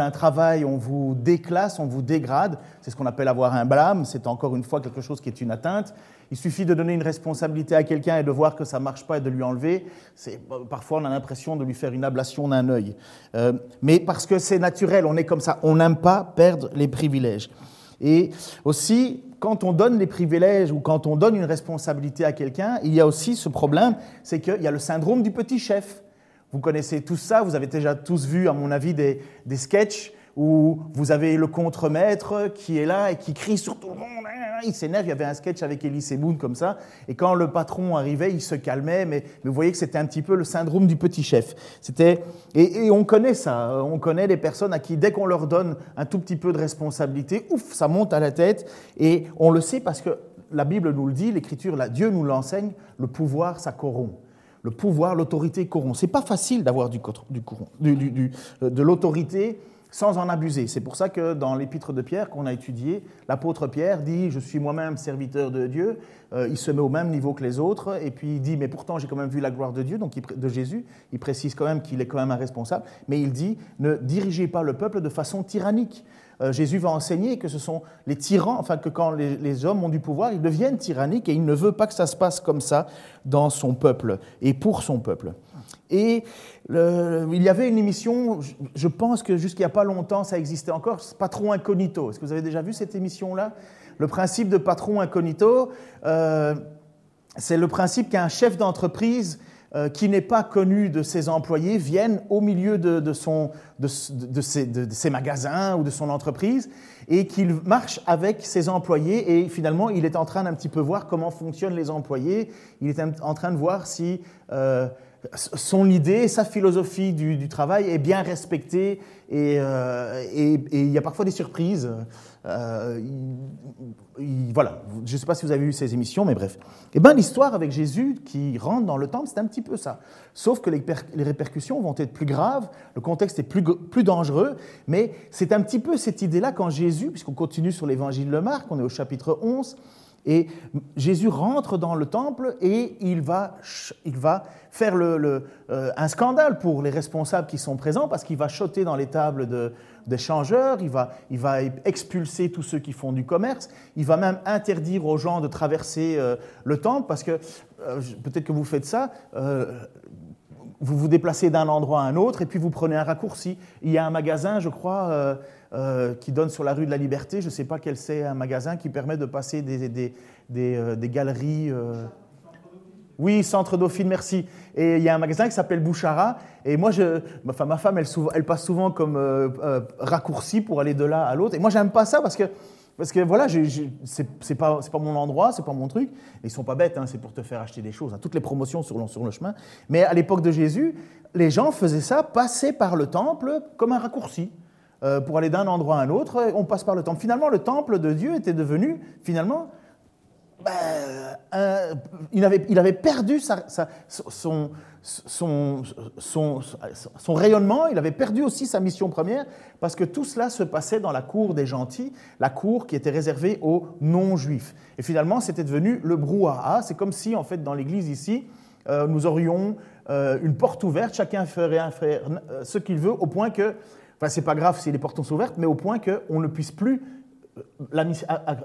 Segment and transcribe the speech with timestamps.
[0.00, 2.58] un travail, on vous déclasse, on vous dégrade.
[2.80, 4.04] C'est ce qu'on appelle avoir un blâme.
[4.04, 5.94] C'est encore une fois quelque chose qui est une atteinte.
[6.30, 9.06] Il suffit de donner une responsabilité à quelqu'un et de voir que ça ne marche
[9.06, 9.86] pas et de lui enlever.
[10.68, 12.96] Parfois, on a l'impression de lui faire une ablation d'un œil.
[13.34, 15.58] Euh, mais parce que c'est naturel, on est comme ça.
[15.62, 17.50] On n'aime pas perdre les privilèges.
[18.00, 18.30] Et
[18.64, 22.94] aussi, quand on donne les privilèges ou quand on donne une responsabilité à quelqu'un, il
[22.94, 26.02] y a aussi ce problème, c'est qu'il y a le syndrome du petit chef.
[26.52, 30.12] Vous connaissez tout ça, vous avez déjà tous vu, à mon avis, des, des sketchs
[30.38, 34.24] où vous avez le contremaître qui est là et qui crie sur tout le monde,
[34.24, 35.04] hein, hein, il s'énerve.
[35.04, 38.32] Il y avait un sketch avec Elise Boone comme ça, et quand le patron arrivait,
[38.32, 41.24] il se calmait, mais, vous voyez que c'était un petit peu le syndrome du petit
[41.24, 41.56] chef.
[41.80, 42.22] C'était,
[42.54, 46.06] et, on connaît ça, on connaît les personnes à qui, dès qu'on leur donne un
[46.06, 49.80] tout petit peu de responsabilité, ouf, ça monte à la tête, et on le sait
[49.80, 50.18] parce que
[50.52, 54.14] la Bible nous le dit, l'Écriture, Dieu nous l'enseigne, le pouvoir, ça corrompt
[54.68, 55.96] le pouvoir, l'autorité corrompt.
[55.96, 57.00] C'est pas facile d'avoir du,
[57.80, 59.58] du, du, de l'autorité
[59.90, 60.66] sans en abuser.
[60.66, 64.38] C'est pour ça que dans l'épître de Pierre qu'on a étudié, l'apôtre Pierre dit Je
[64.38, 65.98] suis moi-même serviteur de Dieu.
[66.34, 67.98] Euh, il se met au même niveau que les autres.
[68.02, 70.12] Et puis il dit Mais pourtant, j'ai quand même vu la gloire de Dieu, donc
[70.18, 70.84] de Jésus.
[71.12, 72.84] Il précise quand même qu'il est quand même un responsable.
[73.08, 76.04] Mais il dit Ne dirigez pas le peuple de façon tyrannique.
[76.40, 79.88] Euh, Jésus va enseigner que ce sont les tyrans, enfin que quand les, hommes ont
[79.88, 82.60] du pouvoir, ils deviennent tyranniques et il ne veut pas que ça se passe comme
[82.60, 82.86] ça
[83.24, 85.32] dans son peuple et pour son peuple.
[85.90, 86.24] Et
[86.70, 88.40] il y avait une émission,
[88.74, 92.10] je pense que jusqu'il n'y a pas longtemps, ça existait encore, Patron Incognito.
[92.10, 93.54] Est-ce que vous avez déjà vu cette émission-là?
[93.96, 95.72] Le principe de Patron Incognito,
[96.04, 96.54] euh,
[97.36, 99.40] c'est le principe qu'un chef d'entreprise
[99.74, 104.66] euh, qui n'est pas connu de ses employés vienne au milieu de, son, de, ses,
[104.66, 106.70] de, ses, magasins ou de son entreprise
[107.08, 110.80] et qu'il marche avec ses employés et finalement il est en train d'un petit peu
[110.80, 114.22] voir comment fonctionnent les employés, il est en train de voir si...
[114.52, 114.88] Euh,
[115.34, 119.00] son idée, sa philosophie du, travail est bien respectée
[119.32, 121.90] euh, et, il y a parfois des surprises.
[122.46, 123.00] Euh,
[124.54, 126.58] voilà, je ne sais pas si vous avez vu ces émissions, mais bref.
[126.94, 130.00] Eh bien, l'histoire avec Jésus qui rentre dans le temple, c'est un petit peu ça.
[130.34, 130.82] Sauf que les,
[131.22, 134.56] répercussions vont être plus graves, le contexte est plus, plus dangereux,
[134.86, 138.66] mais c'est un petit peu cette idée-là quand Jésus, puisqu'on continue sur l'évangile de Marc,
[138.70, 139.76] on est au chapitre 11,
[140.28, 140.46] et
[140.94, 143.56] Jésus rentre dans le temple et il va,
[144.04, 148.36] il va faire le, euh, un scandale pour les responsables qui sont présents parce qu'il
[148.36, 149.72] va choter dans les tables de,
[150.06, 154.18] des changeurs, il va, il va expulser tous ceux qui font du commerce, il va
[154.18, 157.40] même interdire aux gens de traverser euh, le temple parce que
[157.80, 159.10] euh, peut-être que vous faites ça.
[160.80, 163.56] vous vous déplacez d'un endroit à un autre et puis vous prenez un raccourci.
[163.80, 165.38] Il y a un magasin, je crois,
[166.20, 167.40] qui donne sur la rue de la Liberté.
[167.40, 170.14] Je ne sais pas quel c'est, un magasin qui permet de passer des,
[170.56, 171.70] euh, galeries.
[171.70, 172.04] Euh...
[173.18, 174.46] Oui, Centre Dauphine, merci.
[174.76, 176.38] Et il y a un magasin qui s'appelle Bouchara.
[176.64, 176.90] Et moi,
[177.48, 181.56] enfin, ma femme, elle, passe souvent comme euh, raccourci pour aller de là à l'autre.
[181.56, 182.44] Et moi, j'aime pas ça parce que,
[182.96, 183.46] parce que voilà,
[184.04, 186.10] c'est pas, pas mon endroit, c'est pas mon truc.
[186.44, 188.16] ils sont pas bêtes, hein, c'est pour te faire acheter des choses.
[188.22, 189.54] Toutes les promotions sur, sur le chemin.
[189.88, 190.94] Mais à l'époque de Jésus,
[191.34, 194.52] les gens faisaient ça, passer par le temple comme un raccourci.
[195.04, 197.20] Euh, pour aller d'un endroit à un autre, on passe par le temple.
[197.20, 199.70] Finalement, le temple de Dieu était devenu, finalement,
[200.64, 200.72] ben,
[202.32, 204.72] il, avait, il, avait, perdu son,
[205.02, 205.82] son,
[206.18, 209.46] son, rayonnement, il avait perdu aussi sa mission première,
[209.78, 213.10] parce que tout cela se passait dans la cour des gentils, la cour qui était
[213.10, 214.74] réservée aux non-juifs.
[214.98, 216.82] Et finalement, c'était devenu le brouhaha.
[216.82, 218.48] C'est comme si, en fait, dans l'église ici,
[218.88, 219.76] euh, nous aurions
[220.10, 221.78] euh, une porte ouverte, chacun ferait
[222.64, 223.76] ce qu'il veut, au point que
[224.20, 226.72] Enfin, c'est pas grave si les portes sont ouvertes, mais au point qu'on ne puisse
[226.72, 227.02] plus
[227.94, 228.04] euh,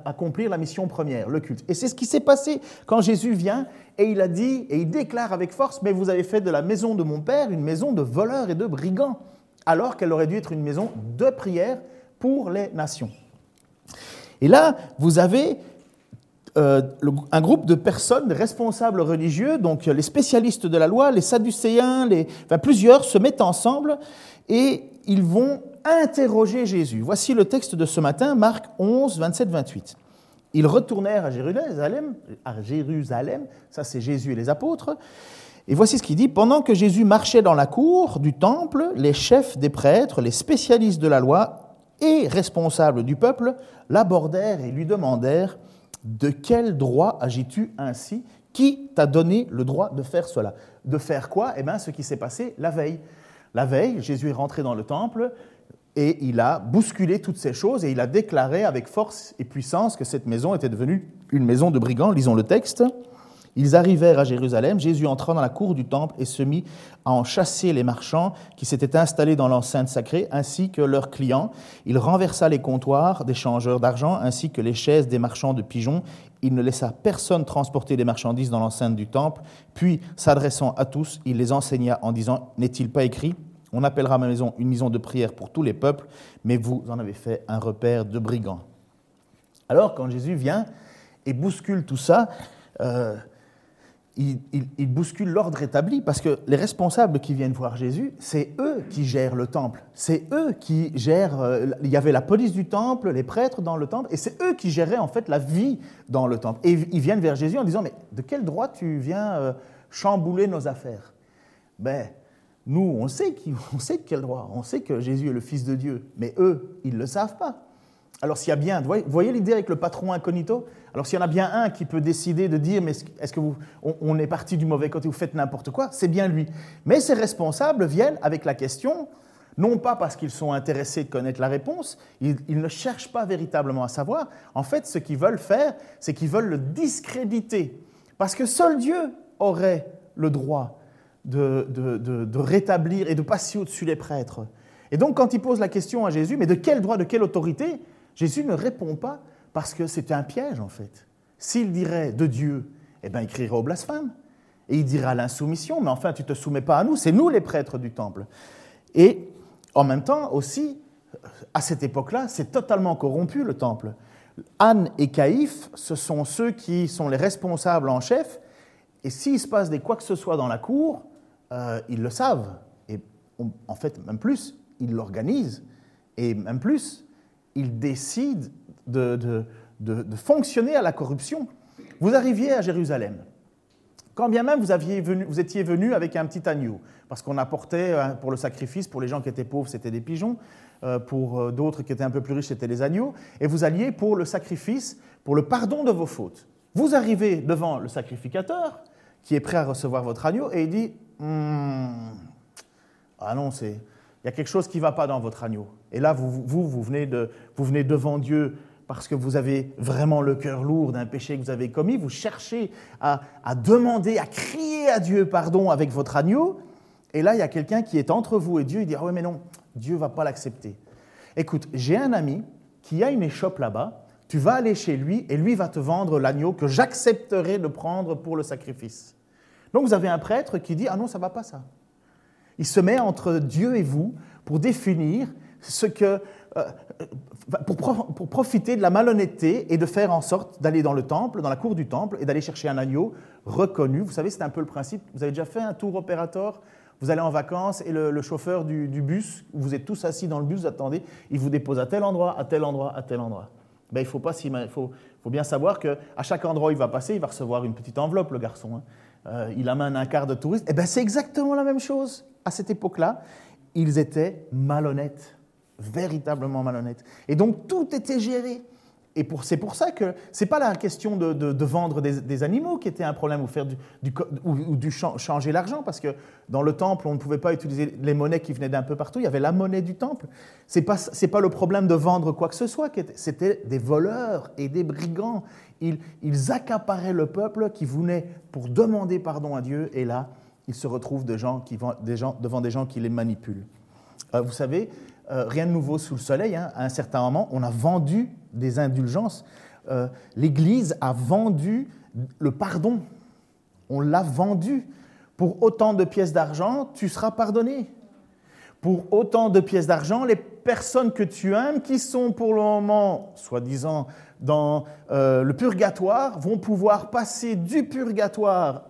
[0.05, 1.63] accomplir la mission première, le culte.
[1.67, 4.89] Et c'est ce qui s'est passé quand Jésus vient et il a dit, et il
[4.89, 7.91] déclare avec force, mais vous avez fait de la maison de mon Père une maison
[7.91, 9.19] de voleurs et de brigands,
[9.65, 11.77] alors qu'elle aurait dû être une maison de prière
[12.17, 13.11] pour les nations.
[14.41, 15.57] Et là, vous avez
[16.57, 16.81] euh,
[17.31, 22.27] un groupe de personnes, responsables religieux, donc les spécialistes de la loi, les sadducéens, les,
[22.61, 23.97] plusieurs se mettent ensemble
[24.49, 27.01] et ils vont interroger Jésus.
[27.01, 29.95] Voici le texte de ce matin, Marc 11, 27, 28.
[30.53, 32.15] Ils retournèrent à Jérusalem,
[32.45, 34.97] à Jérusalem, ça c'est Jésus et les apôtres,
[35.67, 39.13] et voici ce qu'il dit, pendant que Jésus marchait dans la cour du temple, les
[39.13, 43.55] chefs des prêtres, les spécialistes de la loi et responsables du peuple
[43.89, 45.57] l'abordèrent et lui demandèrent,
[46.03, 48.25] de quel droit agis-tu ainsi?
[48.51, 50.53] Qui t'a donné le droit de faire cela?
[50.83, 51.53] De faire quoi?
[51.55, 52.99] Eh bien, ce qui s'est passé la veille.
[53.53, 55.31] La veille, Jésus est rentré dans le temple
[55.95, 59.95] et il a bousculé toutes ces choses et il a déclaré avec force et puissance
[59.95, 62.11] que cette maison était devenue une maison de brigands.
[62.11, 62.83] Lisons le texte.
[63.55, 66.63] Ils arrivèrent à Jérusalem, Jésus entra dans la cour du temple et se mit
[67.05, 71.51] à en chasser les marchands qui s'étaient installés dans l'enceinte sacrée, ainsi que leurs clients.
[71.85, 76.01] Il renversa les comptoirs des changeurs d'argent, ainsi que les chaises des marchands de pigeons.
[76.41, 79.41] Il ne laissa personne transporter des marchandises dans l'enceinte du temple.
[79.75, 83.35] Puis, s'adressant à tous, il les enseigna en disant, N'est-il pas écrit
[83.71, 86.07] On appellera ma maison une maison de prière pour tous les peuples,
[86.43, 88.61] mais vous en avez fait un repère de brigands.
[89.69, 90.65] Alors, quand Jésus vient
[91.25, 92.29] et bouscule tout ça,
[92.81, 93.15] euh,
[94.15, 99.05] il, bouscule l'ordre établi parce que les responsables qui viennent voir Jésus, c'est eux qui
[99.05, 99.83] gèrent le temple.
[99.95, 101.41] C'est eux qui gèrent.
[101.41, 104.39] Euh, il y avait la police du temple, les prêtres dans le temple, et c'est
[104.43, 105.79] eux qui géraient en fait la vie
[106.09, 106.59] dans le temple.
[106.63, 109.53] Et ils viennent vers Jésus en disant Mais de quel droit tu viens euh,
[109.89, 111.13] chambouler nos affaires?
[111.79, 112.07] Ben,
[112.67, 113.33] nous, on sait,
[113.73, 114.51] on sait de quel droit.
[114.53, 117.37] On sait que Jésus est le Fils de Dieu, mais eux, ils ne le savent
[117.37, 117.63] pas.
[118.21, 120.65] Alors s'il y a bien, vous voyez, l'idée avec le patron incognito?
[120.93, 123.39] Alors s'il y en a bien un qui peut décider de dire, mais est-ce que
[123.39, 126.47] vous, on, est parti du mauvais côté, vous faites n'importe quoi, c'est bien lui.
[126.85, 129.07] Mais ces responsables viennent avec la question,
[129.57, 133.83] non pas parce qu'ils sont intéressés de connaître la réponse, ils, ne cherchent pas véritablement
[133.83, 134.29] à savoir.
[134.53, 137.79] En fait, ce qu'ils veulent faire, c'est qu'ils veulent le discréditer.
[138.19, 140.79] Parce que seul Dieu aurait le droit
[141.25, 144.45] de, de rétablir et de passer au-dessus des prêtres.
[144.91, 147.23] Et donc quand ils posent la question à Jésus, mais de quel droit, de quelle
[147.23, 147.81] autorité
[148.13, 149.21] Jésus ne répond pas
[149.53, 151.07] parce que c'est un piège en fait.
[151.37, 152.69] S'il dirait de Dieu,
[153.03, 154.11] eh bien il crierait au blasphème.
[154.69, 157.11] Et il dirait à l'insoumission, mais enfin tu ne te soumets pas à nous, c'est
[157.11, 158.25] nous les prêtres du temple.
[158.95, 159.29] Et
[159.75, 160.79] en même temps aussi,
[161.53, 163.93] à cette époque-là, c'est totalement corrompu le temple.
[164.59, 168.39] Anne et Caïphe, ce sont ceux qui sont les responsables en chef,
[169.03, 171.03] et s'il se passe des quoi que ce soit dans la cour,
[171.51, 172.57] euh, ils le savent.
[172.87, 172.99] Et
[173.67, 175.63] en fait, même plus, ils l'organisent.
[176.17, 177.05] Et même plus,
[177.55, 178.51] il décide
[178.87, 179.45] de,
[180.15, 181.47] fonctionner à la corruption.
[181.99, 183.17] Vous arriviez à Jérusalem.
[184.15, 187.93] Quand bien même vous, aviez vous étiez venu avec un petit agneau, parce qu'on apportait
[187.93, 190.37] euh, pour le sacrifice, pour les gens qui étaient pauvres, c'était des pigeons,
[190.83, 193.63] euh, pour euh, d'autres qui étaient un peu plus riches, c'était des agneaux, et vous
[193.63, 196.47] alliez pour le sacrifice, pour le pardon de vos fautes.
[196.75, 198.83] Vous arrivez devant le sacrificateur,
[199.23, 202.11] qui est prêt à recevoir votre agneau, et il dit hmm,
[203.17, 203.79] Ah non, c'est
[204.23, 205.67] il y a quelque chose qui ne va pas dans votre agneau.
[205.91, 208.55] Et là, vous, vous, vous, venez de, vous venez devant Dieu
[208.87, 211.97] parce que vous avez vraiment le cœur lourd d'un péché que vous avez commis.
[211.97, 213.21] Vous cherchez à,
[213.55, 216.59] demander, à crier à Dieu pardon avec votre agneau.
[217.13, 218.81] Et là, il y a quelqu'un qui est entre vous et Dieu.
[218.81, 219.41] Il dit Ah ouais, mais non,
[219.75, 220.75] Dieu va pas l'accepter.
[221.35, 222.43] Écoute, j'ai un ami
[222.81, 224.05] qui a une échoppe là-bas.
[224.27, 228.15] Tu vas aller chez lui et lui va te vendre l'agneau que j'accepterai de prendre
[228.15, 229.15] pour le sacrifice.
[229.73, 231.63] Donc vous avez un prêtre qui dit Ah non, ça va pas ça.
[232.57, 234.15] Il se met entre Dieu et vous
[234.45, 235.27] pour définir
[235.69, 236.21] ce que,
[236.57, 236.63] euh,
[237.65, 237.77] pour,
[238.13, 241.49] pour, profiter de la malhonnêteté et de faire en sorte d'aller dans le temple, dans
[241.49, 243.13] la cour du temple, et d'aller chercher un agneau
[243.45, 244.01] reconnu.
[244.01, 245.01] Vous savez, c'est un peu le principe.
[245.13, 246.61] Vous avez déjà fait un tour opérateur?
[247.01, 250.45] Vous allez en vacances et le, chauffeur du, bus, vous êtes tous assis dans le
[250.45, 253.49] bus, vous attendez, il vous dépose à tel endroit, à tel endroit, à tel endroit.
[253.91, 254.89] Ben, il faut, pas, il faut,
[255.25, 258.31] bien savoir qu'à chaque endroit où il va passer, il va recevoir une petite enveloppe,
[258.31, 258.77] le garçon.
[258.77, 258.83] Hein.
[259.25, 260.65] Euh, il amène un quart de touriste.
[260.69, 262.25] Eh ben, c'est exactement la même chose.
[262.45, 263.21] À cette époque-là,
[263.75, 265.37] ils étaient malhonnêtes,
[265.79, 267.03] véritablement malhonnêtes.
[267.27, 268.61] Et donc, tout était géré.
[269.15, 272.87] Et c'est pour ça que ce n'est pas la question de, vendre des, animaux qui
[272.87, 273.77] était un problème ou, faire du,
[274.43, 276.15] ou, du changer l'argent, parce que
[276.49, 279.19] dans le temple, on ne pouvait pas utiliser les monnaies qui venaient d'un peu partout,
[279.19, 280.25] il y avait la monnaie du temple.
[280.67, 280.97] Ce n'est pas,
[281.31, 285.43] pas le problème de vendre quoi que ce soit, c'était des voleurs et des brigands.
[285.79, 290.29] Ils, ils accaparaient le peuple qui venait pour demander pardon à Dieu, et là,
[290.67, 293.65] ils se retrouvent de gens qui, des gens, devant des gens qui les manipulent.
[294.33, 294.89] Euh, vous savez,
[295.31, 296.55] euh, rien de nouveau sous le soleil.
[296.55, 296.71] Hein.
[296.75, 299.45] À un certain moment, on a vendu des indulgences.
[299.89, 301.87] Euh, L'Église a vendu
[302.39, 302.99] le pardon.
[303.89, 304.87] On l'a vendu.
[305.37, 307.89] Pour autant de pièces d'argent, tu seras pardonné.
[308.81, 313.31] Pour autant de pièces d'argent, les personnes que tu aimes, qui sont pour le moment,
[313.35, 314.07] soi-disant,
[314.41, 318.83] dans euh, le purgatoire, vont pouvoir passer du purgatoire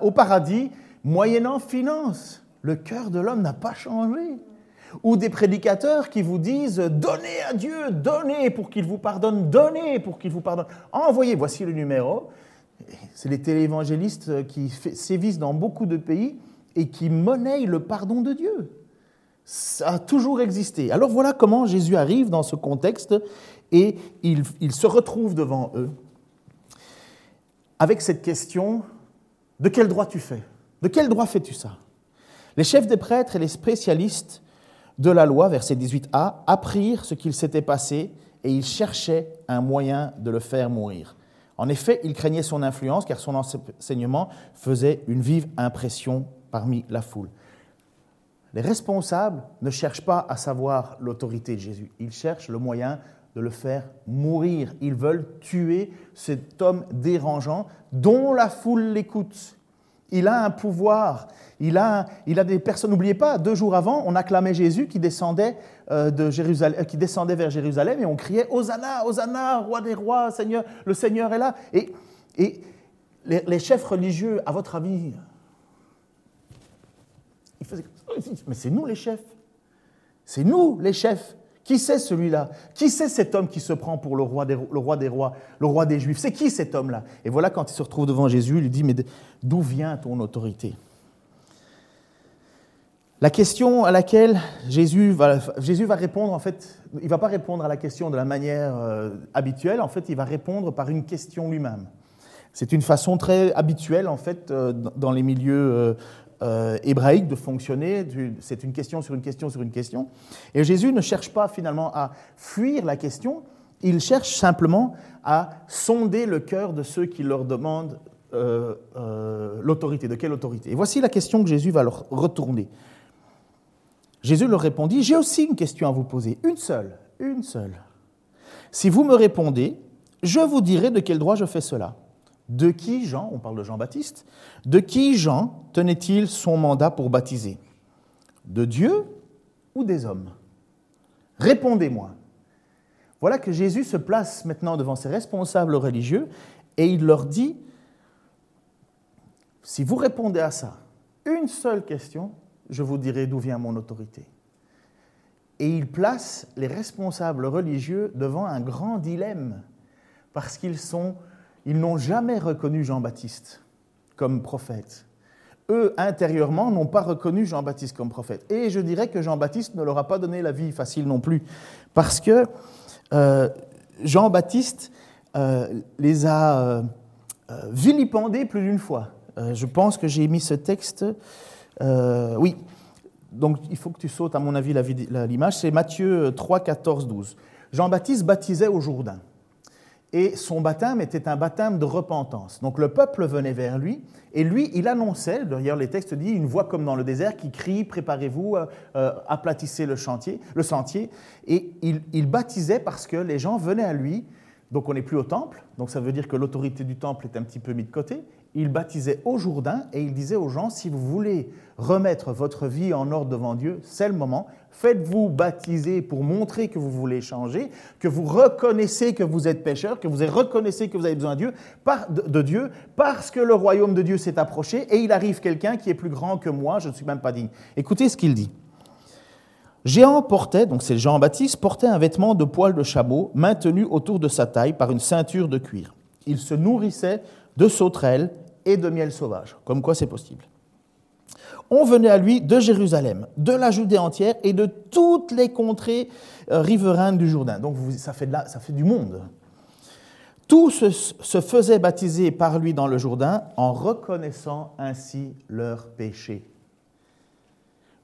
[0.00, 0.70] au paradis,
[1.04, 2.42] moyennant finance.
[2.62, 4.40] Le cœur de l'homme n'a pas changé
[5.02, 9.98] ou des prédicateurs qui vous disent donnez à Dieu, donnez pour qu'il vous pardonne, donnez
[10.00, 10.66] pour qu'il vous pardonne.
[10.92, 12.30] Envoyez, voici le numéro.
[13.14, 16.36] C'est les téléévangélistes qui sévissent dans beaucoup de pays
[16.74, 18.70] et qui monnaient le pardon de Dieu.
[19.44, 20.90] Ça a toujours existé.
[20.92, 23.14] Alors voilà comment Jésus arrive dans ce contexte
[23.70, 25.90] et il, il se retrouve devant eux
[27.78, 28.82] avec cette question
[29.58, 30.42] de quel droit tu fais?
[30.82, 31.78] De quel droit fais-tu ça?
[32.56, 34.41] Les chefs des prêtres et les spécialistes
[35.02, 38.12] de la loi, verset 18a, apprirent ce qu'il s'était passé
[38.44, 41.16] et ils cherchaient un moyen de le faire mourir.
[41.58, 47.02] En effet, il craignait son influence car son enseignement faisait une vive impression parmi la
[47.02, 47.30] foule.
[48.54, 53.00] Les responsables ne cherchent pas à savoir l'autorité de Jésus, ils cherchent le moyen
[53.34, 54.72] de le faire mourir.
[54.80, 59.56] Ils veulent tuer cet homme dérangeant dont la foule l'écoute.
[60.12, 61.26] Il a un pouvoir,
[61.58, 62.90] il a, des personnes.
[62.90, 65.56] N'oubliez pas, deux jours avant, on acclamait Jésus qui descendait,
[65.90, 70.64] euh, euh, qui descendait vers Jérusalem et on criait Hosanna, Hosanna, roi des rois, Seigneur,
[70.84, 71.54] le Seigneur est là.
[71.72, 71.90] Et,
[72.36, 72.60] et
[73.24, 75.14] les, chefs religieux, à votre avis,
[77.60, 77.84] ils faisaient,
[78.46, 79.24] mais c'est nous les chefs.
[80.24, 81.36] C'est nous les chefs.
[81.64, 82.50] Qui c'est celui-là?
[82.74, 86.00] Qui c'est cet homme qui se prend pour le roi des, rois, le roi des
[86.00, 86.18] Juifs?
[86.18, 87.04] C'est qui cet homme-là?
[87.24, 88.94] Et voilà quand il se retrouve devant Jésus, il lui dit, mais
[89.42, 90.74] d'où vient ton autorité?
[93.20, 95.38] La question à laquelle Jésus va,
[95.94, 99.10] répondre, en fait, il ne va pas répondre à la question de la manière euh,
[99.32, 101.86] habituelle, en fait, il va répondre par une question lui-même.
[102.52, 105.96] C'est une façon très habituelle, en fait, euh, dans les milieux
[106.42, 108.04] euh, hébraïque de fonctionner.
[108.40, 110.08] C'est une question sur une question sur une question.
[110.54, 113.42] Et Jésus ne cherche pas finalement à fuir la question,
[113.80, 117.98] il cherche simplement à sonder le cœur de ceux qui leur demandent
[118.34, 120.08] euh, euh, l'autorité.
[120.08, 120.72] De quelle autorité?
[120.72, 122.68] Et voici la question que Jésus va leur retourner.
[124.22, 127.74] Jésus leur répondit, j'ai aussi une question à vous poser, une seule, une seule.
[128.70, 129.76] Si vous me répondez,
[130.22, 131.96] je vous dirai de quel droit je fais cela.
[132.52, 134.26] De qui Jean, on parle de Jean-Baptiste,
[134.66, 137.58] de qui Jean tenait-il son mandat pour baptiser?
[138.44, 139.06] De Dieu
[139.74, 140.28] ou des hommes?
[141.38, 142.10] Répondez-moi.
[143.22, 146.28] Voilà que Jésus se place maintenant devant ses responsables religieux
[146.76, 147.56] et il leur dit,
[149.62, 150.76] si vous répondez à ça,
[151.24, 152.32] une seule question,
[152.68, 154.26] je vous dirai d'où vient mon autorité.
[155.58, 159.62] Et il place les responsables religieux devant un grand dilemme,
[160.34, 161.16] parce qu'ils sont
[161.66, 163.60] ils n'ont jamais reconnu Jean-Baptiste
[164.16, 165.06] comme prophète.
[165.70, 168.50] Eux, intérieurement, n'ont pas reconnu Jean-Baptiste comme prophète.
[168.50, 171.42] Et je dirais que Jean-Baptiste ne leur a pas donné la vie facile non plus,
[171.94, 172.44] parce que
[173.12, 173.48] euh,
[174.02, 174.90] Jean-Baptiste
[175.36, 176.82] euh, les a euh,
[177.70, 179.08] vilipendés plus d'une fois.
[179.36, 181.04] je pense que j'ai mis ce texte.
[181.80, 182.56] oui,
[183.30, 185.56] donc il faut que tu sautes, à mon avis, l'image.
[185.58, 187.36] C'est Matthieu 3, 14, 12.
[187.72, 189.20] Jean-Baptiste baptisait au Jourdain
[190.12, 192.60] et son baptême était un baptême de repentance.
[192.60, 194.04] Donc le peuple venait vers lui,
[194.34, 197.50] et lui, il annonçait, d'ailleurs les textes disent, une voix comme dans le désert qui
[197.50, 198.66] crie, préparez-vous, euh,
[198.96, 201.10] euh, aplatissez le, chantier, le sentier,
[201.46, 204.24] et il, il baptisait parce que les gens venaient à lui,
[204.70, 207.38] donc on n'est plus au temple, donc ça veut dire que l'autorité du temple est
[207.38, 208.22] un petit peu mise de côté,
[208.54, 212.92] il baptisait au Jourdain et il disait aux gens, si vous voulez remettre votre vie
[212.92, 214.46] en ordre devant Dieu, c'est le moment.
[214.72, 220.00] Faites-vous baptiser pour montrer que vous voulez changer, que vous reconnaissez que vous êtes pécheur,
[220.00, 221.52] que vous reconnaissez que vous avez besoin de Dieu,
[222.08, 225.90] de Dieu, parce que le royaume de Dieu s'est approché et il arrive quelqu'un qui
[225.90, 227.50] est plus grand que moi, je ne suis même pas digne.
[227.76, 228.50] Écoutez ce qu'il dit.
[229.84, 234.28] Jean portait, donc c'est Jean-Baptiste, portait un vêtement de poil de chameau maintenu autour de
[234.28, 235.94] sa taille par une ceinture de cuir.
[236.26, 237.22] Il se nourrissait
[237.56, 238.30] de sauterelles
[238.64, 240.44] et de miel sauvage, comme quoi c'est possible.
[241.74, 246.10] On venait à lui de Jérusalem, de la Judée entière et de toutes les contrées
[246.50, 247.58] euh, riveraines du Jourdain.
[247.58, 249.22] Donc ça fait, ça fait du monde.
[250.46, 256.44] Tous se, se faisaient baptiser par lui dans le Jourdain en reconnaissant ainsi leurs péchés.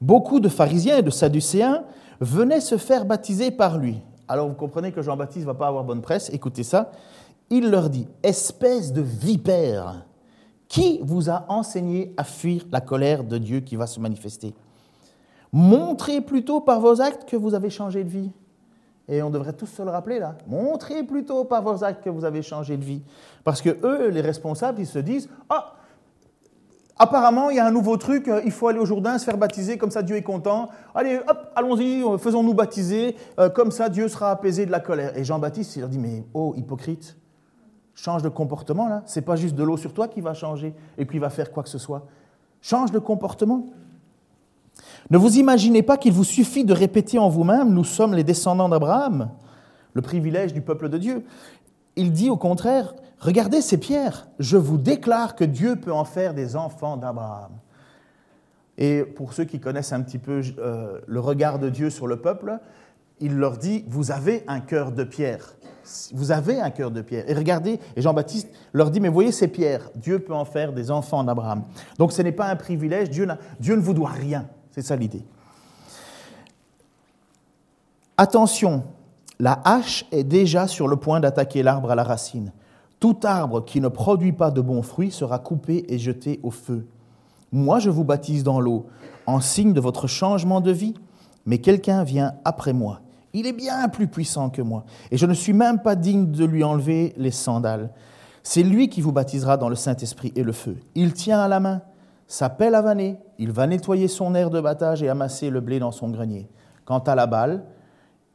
[0.01, 1.85] Beaucoup de pharisiens et de sadducéens
[2.21, 4.01] venaient se faire baptiser par lui.
[4.29, 6.91] Alors vous comprenez que Jean-Baptiste ne va pas avoir bonne presse, écoutez ça.
[7.51, 10.07] Il leur dit, espèce de vipère,
[10.69, 14.55] qui vous a enseigné à fuir la colère de Dieu qui va se manifester?
[15.53, 18.31] Montrez plutôt par vos actes que vous avez changé de vie.
[19.09, 20.37] Et on devrait tous se le rappeler là.
[20.47, 23.03] Montrez plutôt par vos actes que vous avez changé de vie.
[23.43, 25.77] Parce que eux, les responsables, ils se disent Ah,
[26.99, 29.79] apparemment, il y a un nouveau truc, il faut aller au Jourdain, se faire baptiser,
[29.79, 30.69] comme ça Dieu est content.
[30.95, 35.17] Allez, hop, allons-y, faisons-nous baptiser, euh, comme ça Dieu sera apaisé de la colère.
[35.17, 37.17] Et Jean-Baptiste, il leur dit Mais oh, hypocrite,
[38.01, 39.03] Change de comportement, là.
[39.07, 41.51] Ce n'est pas juste de l'eau sur toi qui va changer et qui va faire
[41.51, 42.07] quoi que ce soit.
[42.63, 43.67] Change de comportement.
[45.11, 48.69] Ne vous imaginez pas qu'il vous suffit de répéter en vous-même Nous sommes les descendants
[48.69, 49.31] d'Abraham,
[49.95, 51.25] le privilège du peuple de Dieu.
[51.97, 56.35] Il dit au contraire Regardez ces pierres, je vous déclare que Dieu peut en faire
[56.35, 57.51] des enfants d'Abraham.
[58.77, 62.19] Et pour ceux qui connaissent un petit peu euh, le regard de Dieu sur le
[62.21, 62.61] peuple,
[63.21, 65.55] il leur dit Vous avez un cœur de pierre.
[66.13, 67.25] Vous avez un cœur de pierre.
[67.29, 70.91] Et regardez, et Jean-Baptiste leur dit, mais voyez ces pierres, Dieu peut en faire des
[70.91, 71.65] enfants d'Abraham.
[71.99, 73.27] Donc ce n'est pas un privilège, Dieu,
[73.59, 74.47] Dieu ne vous doit rien.
[74.71, 75.25] C'est ça l'idée.
[78.17, 78.85] Attention,
[79.39, 82.53] la hache est déjà sur le point d'attaquer l'arbre à la racine.
[83.01, 86.87] Tout arbre qui ne produit pas de bons fruits sera coupé et jeté au feu.
[87.53, 88.87] Moi, je vous baptise dans l'eau,
[89.27, 90.95] en signe de votre changement de vie,
[91.47, 93.01] mais quelqu'un vient après moi.
[93.33, 96.45] Il est bien plus puissant que moi, et je ne suis même pas digne de
[96.45, 97.91] lui enlever les sandales.
[98.43, 100.77] C'est lui qui vous baptisera dans le Saint-Esprit et le feu.
[100.95, 101.83] Il tient à la main
[102.31, 105.79] sa pelle à vanner, il va nettoyer son air de battage et amasser le blé
[105.79, 106.47] dans son grenier.
[106.85, 107.65] Quant à la balle,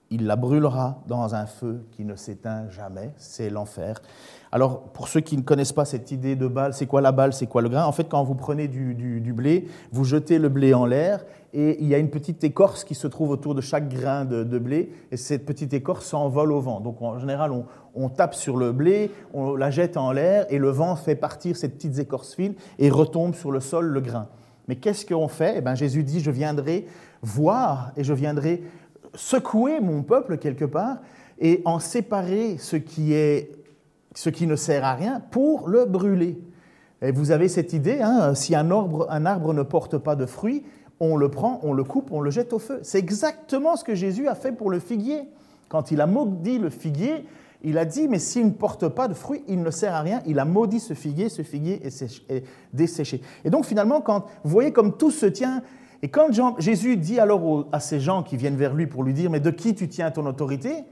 [0.09, 4.01] il la brûlera dans un feu qui ne s'éteint jamais, c'est l'enfer.
[4.53, 7.33] Alors, pour ceux qui ne connaissent pas cette idée de balle, c'est quoi la balle,
[7.33, 7.85] c'est quoi le grain?
[7.85, 11.87] En fait, quand vous prenez du, blé, vous jetez le blé en l'air et il
[11.87, 15.17] y a une petite écorce qui se trouve autour de chaque grain de, blé et
[15.17, 16.81] cette petite écorce s'envole au vent.
[16.81, 17.51] Donc, en général,
[17.95, 21.57] on, tape sur le blé, on la jette en l'air et le vent fait partir
[21.57, 24.27] ces petites écorces fines et retombe sur le sol le grain.
[24.67, 25.55] Mais qu'est-ce qu'on fait?
[25.57, 26.85] Eh bien, Jésus dit, je viendrai
[27.23, 28.61] voir et je viendrai
[29.15, 30.97] secouer mon peuple quelque part
[31.39, 33.62] et en séparer ce qui, est,
[34.13, 36.39] ce qui ne sert à rien pour le brûler.
[37.01, 40.25] Et vous avez cette idée, hein, si un arbre, un arbre ne porte pas de
[40.25, 40.63] fruits,
[40.99, 42.79] on le prend, on le coupe, on le jette au feu.
[42.83, 45.23] C'est exactement ce que Jésus a fait pour le figuier.
[45.67, 47.25] Quand il a maudit le figuier,
[47.63, 50.21] il a dit, mais s'il ne porte pas de fruits, il ne sert à rien.
[50.25, 52.43] Il a maudit ce figuier, ce figuier est,
[52.73, 53.21] desséché.
[53.43, 55.61] Et donc finalement, quand vous voyez comme tout se tient,
[56.01, 56.29] et quand
[56.59, 59.49] Jésus dit alors à ces gens qui viennent vers lui pour lui dire, mais de
[59.49, 60.83] qui tu tiens ton autorité?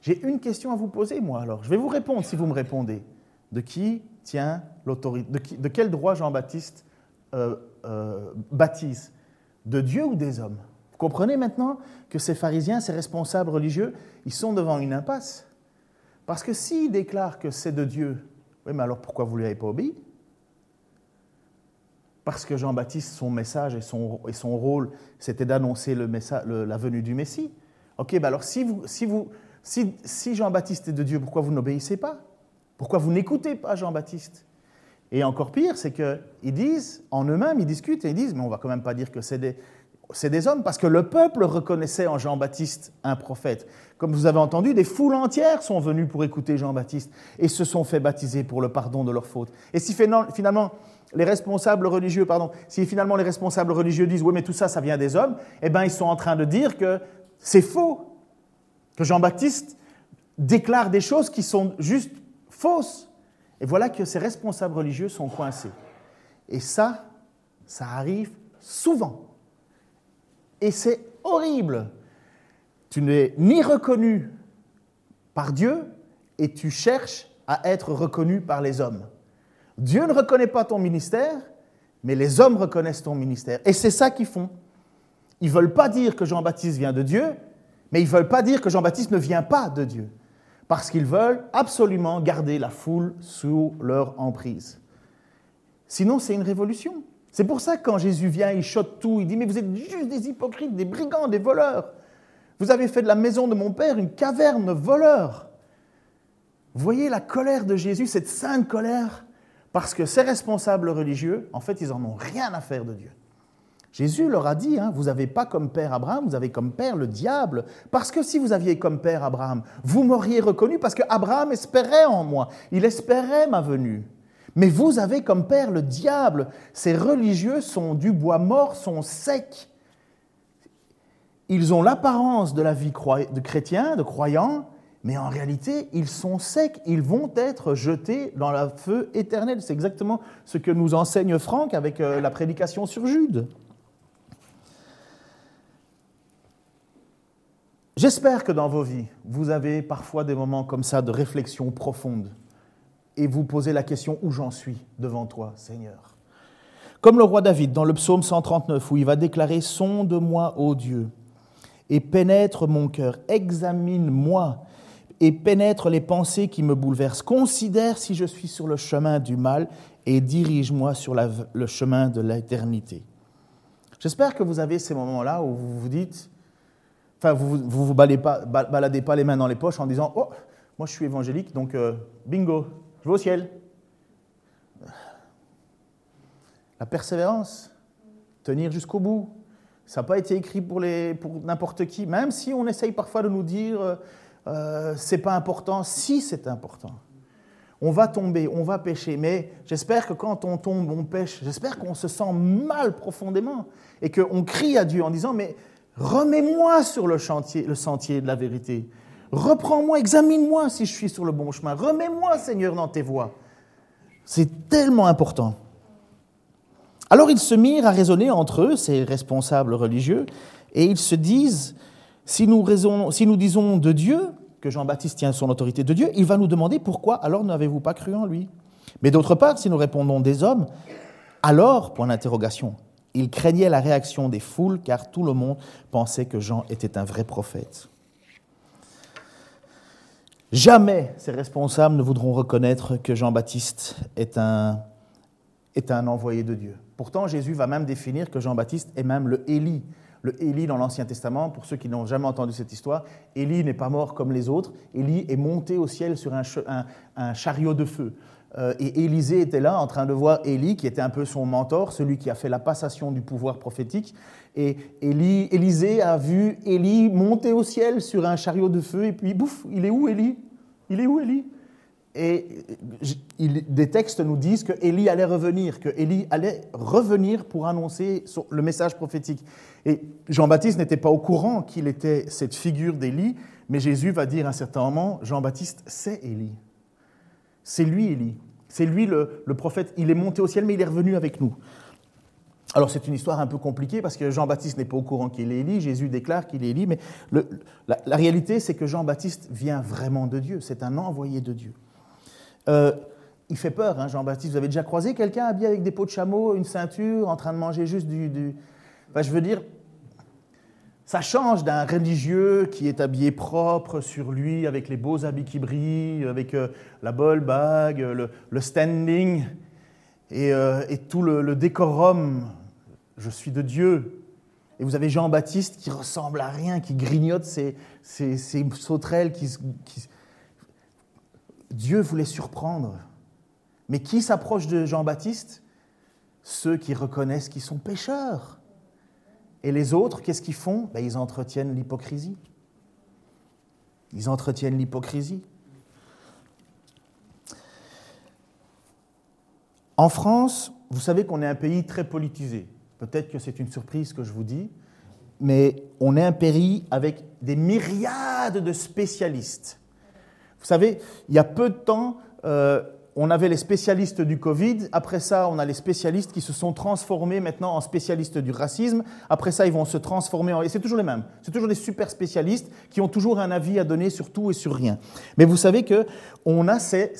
[0.00, 1.64] J'ai une question à vous poser, moi alors.
[1.64, 3.02] Je vais vous répondre si vous me répondez.
[3.50, 6.84] De qui tient l'autorité de, quel droit Jean-Baptiste
[7.34, 9.12] euh, euh, baptise?
[9.66, 10.58] De Dieu ou des hommes?
[10.92, 11.78] Vous comprenez maintenant
[12.10, 13.94] que ces pharisiens, ces responsables religieux,
[14.26, 15.46] ils sont devant une impasse?
[16.26, 18.28] Parce que s'ils déclarent que c'est de Dieu,
[18.66, 19.94] oui, mais alors pourquoi vous ne lui avez pas obéi?
[22.24, 26.06] Parce que Jean-Baptiste, son message et son, et son rôle, c'était d'annoncer le
[26.66, 27.50] la venue du Messie.
[27.96, 29.28] Ok, ben alors si, vous, si, vous,
[29.68, 32.16] si, Jean-Baptiste est de Dieu, pourquoi vous n'obéissez pas?
[32.76, 34.46] Pourquoi vous n'écoutez pas Jean-Baptiste?
[35.10, 38.48] Et encore pire, c'est qu'ils disent, en eux-mêmes, ils discutent et ils disent, mais on
[38.48, 39.56] va quand même pas dire que c'est des,
[40.10, 43.66] c'est des hommes, parce que le peuple reconnaissait en Jean-Baptiste un prophète.
[43.98, 47.84] Comme vous avez entendu, des foules entières sont venues pour écouter Jean-Baptiste et se sont
[47.84, 49.52] fait baptiser pour le pardon de leurs fautes.
[49.72, 50.72] Et si finalement
[51.14, 54.80] les responsables religieux, pardon, si finalement les responsables religieux disent oui mais tout ça ça
[54.80, 57.00] vient des hommes, eh bien ils sont en train de dire que
[57.38, 58.17] c'est faux,
[58.98, 59.76] que Jean-Baptiste
[60.38, 62.10] déclare des choses qui sont juste
[62.50, 63.08] fausses.
[63.60, 65.70] Et voilà que ces responsables religieux sont coincés.
[66.48, 67.04] Et ça,
[67.64, 69.26] ça arrive souvent.
[70.60, 71.92] Et c'est horrible.
[72.90, 74.32] Tu n'es ni reconnu
[75.32, 75.86] par Dieu
[76.36, 79.06] et tu cherches à être reconnu par les hommes.
[79.76, 81.36] Dieu ne reconnaît pas ton ministère,
[82.02, 83.60] mais les hommes reconnaissent ton ministère.
[83.64, 84.50] Et c'est ça qu'ils font.
[85.40, 87.36] Ils ne veulent pas dire que Jean-Baptiste vient de Dieu,
[87.90, 90.10] mais ils ne veulent pas dire que Jean-Baptiste ne vient pas de Dieu,
[90.68, 94.80] parce qu'ils veulent absolument garder la foule sous leur emprise.
[95.86, 97.02] Sinon, c'est une révolution.
[97.30, 99.74] C'est pour ça que quand Jésus vient, il chote tout, il dit, mais vous êtes
[99.74, 101.92] juste des hypocrites, des brigands, des voleurs.
[102.58, 105.48] Vous avez fait de la maison de mon Père une caverne de voleurs.
[106.74, 109.24] Vous voyez la colère de Jésus, cette sainte colère?
[109.72, 113.10] Parce que ces responsables religieux, en fait, ils n'en ont rien à faire de Dieu.
[113.92, 116.96] Jésus leur a dit, hein, vous n'avez pas comme père Abraham, vous avez comme père
[116.96, 117.64] le diable.
[117.90, 122.04] Parce que si vous aviez comme père Abraham, vous m'auriez reconnu parce que Abraham espérait
[122.04, 124.04] en moi, il espérait ma venue.
[124.54, 126.48] Mais vous avez comme père le diable.
[126.72, 129.68] Ces religieux sont du bois mort, sont secs.
[131.48, 132.92] Ils ont l'apparence de la vie
[133.32, 134.66] de chrétien, de croyant,
[135.04, 139.62] mais en réalité, ils sont secs, ils vont être jetés dans le feu éternel.
[139.62, 143.46] C'est exactement ce que nous enseigne Franck avec euh, la prédication sur Jude.
[147.98, 152.30] J'espère que dans vos vies, vous avez parfois des moments comme ça de réflexion profonde
[153.16, 156.14] et vous posez la question où j'en suis devant toi, Seigneur?
[157.00, 161.08] Comme le roi David dans le psaume 139 où il va déclarer Sonde-moi, ô Dieu,
[161.90, 164.62] et pénètre mon cœur, examine-moi
[165.18, 167.22] et pénètre les pensées qui me bouleversent.
[167.22, 169.66] Considère si je suis sur le chemin du mal
[170.06, 173.02] et dirige-moi sur le chemin de l'éternité.
[173.98, 176.30] J'espère que vous avez ces moments-là où vous vous dites,
[177.18, 180.12] enfin, vous ne vous, baladez, pas, baladez pas les mains dans les poches en disant
[180.16, 180.28] Oh,
[180.78, 181.94] moi je suis évangélique, donc euh,
[182.26, 182.66] bingo,
[183.02, 183.50] je vais au ciel.
[186.80, 187.70] La persévérance,
[188.44, 189.30] tenir jusqu'au bout,
[189.84, 190.82] ça n'a pas été écrit pour,
[191.20, 193.96] pour n'importe qui, même si on essaye parfois de nous dire euh,
[194.46, 195.82] euh, c'est pas important.
[195.82, 196.92] Si c'est important.
[197.80, 201.78] On va tomber, on va pécher, mais j'espère que quand on tombe, on pêche, j'espère
[201.78, 203.66] qu'on se sent mal profondément
[204.02, 205.54] et qu'on crie à Dieu en disant, mais
[205.98, 208.88] remets-moi sur le, chantier, le sentier de la vérité.
[209.32, 213.32] reprends-moi, examine-moi si je suis sur le bon chemin, remets-moi Seigneur dans tes voies.
[214.24, 215.54] C'est tellement important.
[217.10, 220.26] Alors ils se mirent à raisonner entre eux, ces responsables religieux,
[220.74, 221.76] et ils se disent,
[222.24, 222.64] si nous,
[223.10, 224.20] si nous disons de Dieu,
[224.60, 227.94] que Jean-Baptiste tient son autorité de Dieu, il va nous demander pourquoi alors n'avez-vous pas
[227.94, 228.48] cru en lui
[229.02, 230.66] Mais d'autre part, si nous répondons des hommes,
[231.42, 232.74] alors, point d'interrogation,
[233.14, 235.56] il craignait la réaction des foules car tout le monde
[235.90, 237.88] pensait que Jean était un vrai prophète.
[240.52, 244.80] Jamais ces responsables ne voudront reconnaître que Jean-Baptiste est un,
[245.74, 246.76] est un envoyé de Dieu.
[246.96, 249.82] Pourtant, Jésus va même définir que Jean-Baptiste est même le Élie.
[250.22, 253.04] Le Élie dans l'Ancien Testament, pour ceux qui n'ont jamais entendu cette histoire,
[253.36, 254.72] Élie n'est pas mort comme les autres.
[254.94, 256.42] Élie est monté au ciel sur un,
[257.16, 258.14] un chariot de feu.
[258.56, 261.44] Euh, et Élisée était là en train de voir Élie, qui était un peu son
[261.44, 264.14] mentor, celui qui a fait la passation du pouvoir prophétique.
[264.56, 269.12] Et Élie, Élisée a vu Élie monter au ciel sur un chariot de feu, et
[269.12, 270.38] puis bouf, il est où Élie?
[270.88, 271.44] Il est où Élie?
[272.14, 272.64] Et
[273.38, 278.62] des textes nous disent que Élie allait revenir, que Élie allait revenir pour annoncer le
[278.62, 279.44] message prophétique.
[279.84, 283.36] Et Jean-Baptiste n'était pas au courant qu'il était cette figure d'Élie,
[283.68, 286.54] mais Jésus va dire à un certain moment, Jean-Baptiste, c'est Élie.
[287.68, 288.34] C'est lui, Élie.
[288.68, 289.92] C'est lui le, prophète.
[289.98, 291.54] Il est monté au ciel, mais il est revenu avec nous.
[292.74, 295.52] Alors c'est une histoire un peu compliquée parce que Jean-Baptiste n'est pas au courant qu'il
[295.52, 296.98] est Élie, Jésus déclare qu'il est Élie, mais
[297.86, 301.72] la, réalité c'est que Jean-Baptiste vient vraiment de Dieu, c'est un envoyé de Dieu.
[302.68, 302.92] Euh,
[303.50, 304.52] il fait peur, hein, Jean-Baptiste.
[304.52, 307.52] Vous avez déjà croisé quelqu'un habillé avec des peaux de chameau, une ceinture, en train
[307.52, 308.28] de manger juste du...
[308.28, 308.56] du...
[309.14, 309.62] je veux dire,
[311.08, 315.58] ça change d'un religieux qui est habillé propre sur lui, avec les beaux habits qui
[315.58, 316.68] brillent, avec euh,
[317.02, 319.46] la bol bag, le, standing
[320.32, 322.52] euh, et, tout le, décorum.
[323.16, 324.22] Je suis de Dieu.
[324.78, 327.74] Et vous avez Jean-Baptiste qui ressemble à rien, qui grignote ses,
[328.74, 329.32] sauterelles.
[331.70, 332.98] Dieu voulait surprendre.
[333.88, 335.62] Mais qui s'approche de Jean-Baptiste?
[336.42, 338.57] Ceux qui reconnaissent qu'ils sont pécheurs.
[339.62, 340.88] Et les autres, qu'est-ce qu'ils font?
[340.92, 342.36] Ben, Ils entretiennent l'hypocrisie.
[344.12, 345.42] Ils entretiennent l'hypocrisie.
[349.96, 352.66] En France, vous savez qu'on est un pays très politisé.
[352.98, 354.70] Peut-être que c'est une surprise que je vous dis,
[355.40, 359.80] mais on est un pays avec des myriades de spécialistes.
[360.58, 362.82] Vous savez, il y a peu de temps, euh,
[363.20, 366.72] on avait les spécialistes du Covid, après ça, on a les spécialistes qui se sont
[366.72, 370.62] transformés maintenant en spécialistes du racisme, après ça, ils vont se transformer en...
[370.62, 373.80] Et c'est toujours les mêmes, c'est toujours des super spécialistes qui ont toujours un avis
[373.80, 374.98] à donner sur tout et sur rien.
[375.36, 376.06] Mais vous savez que
[376.44, 377.12] on, a ces,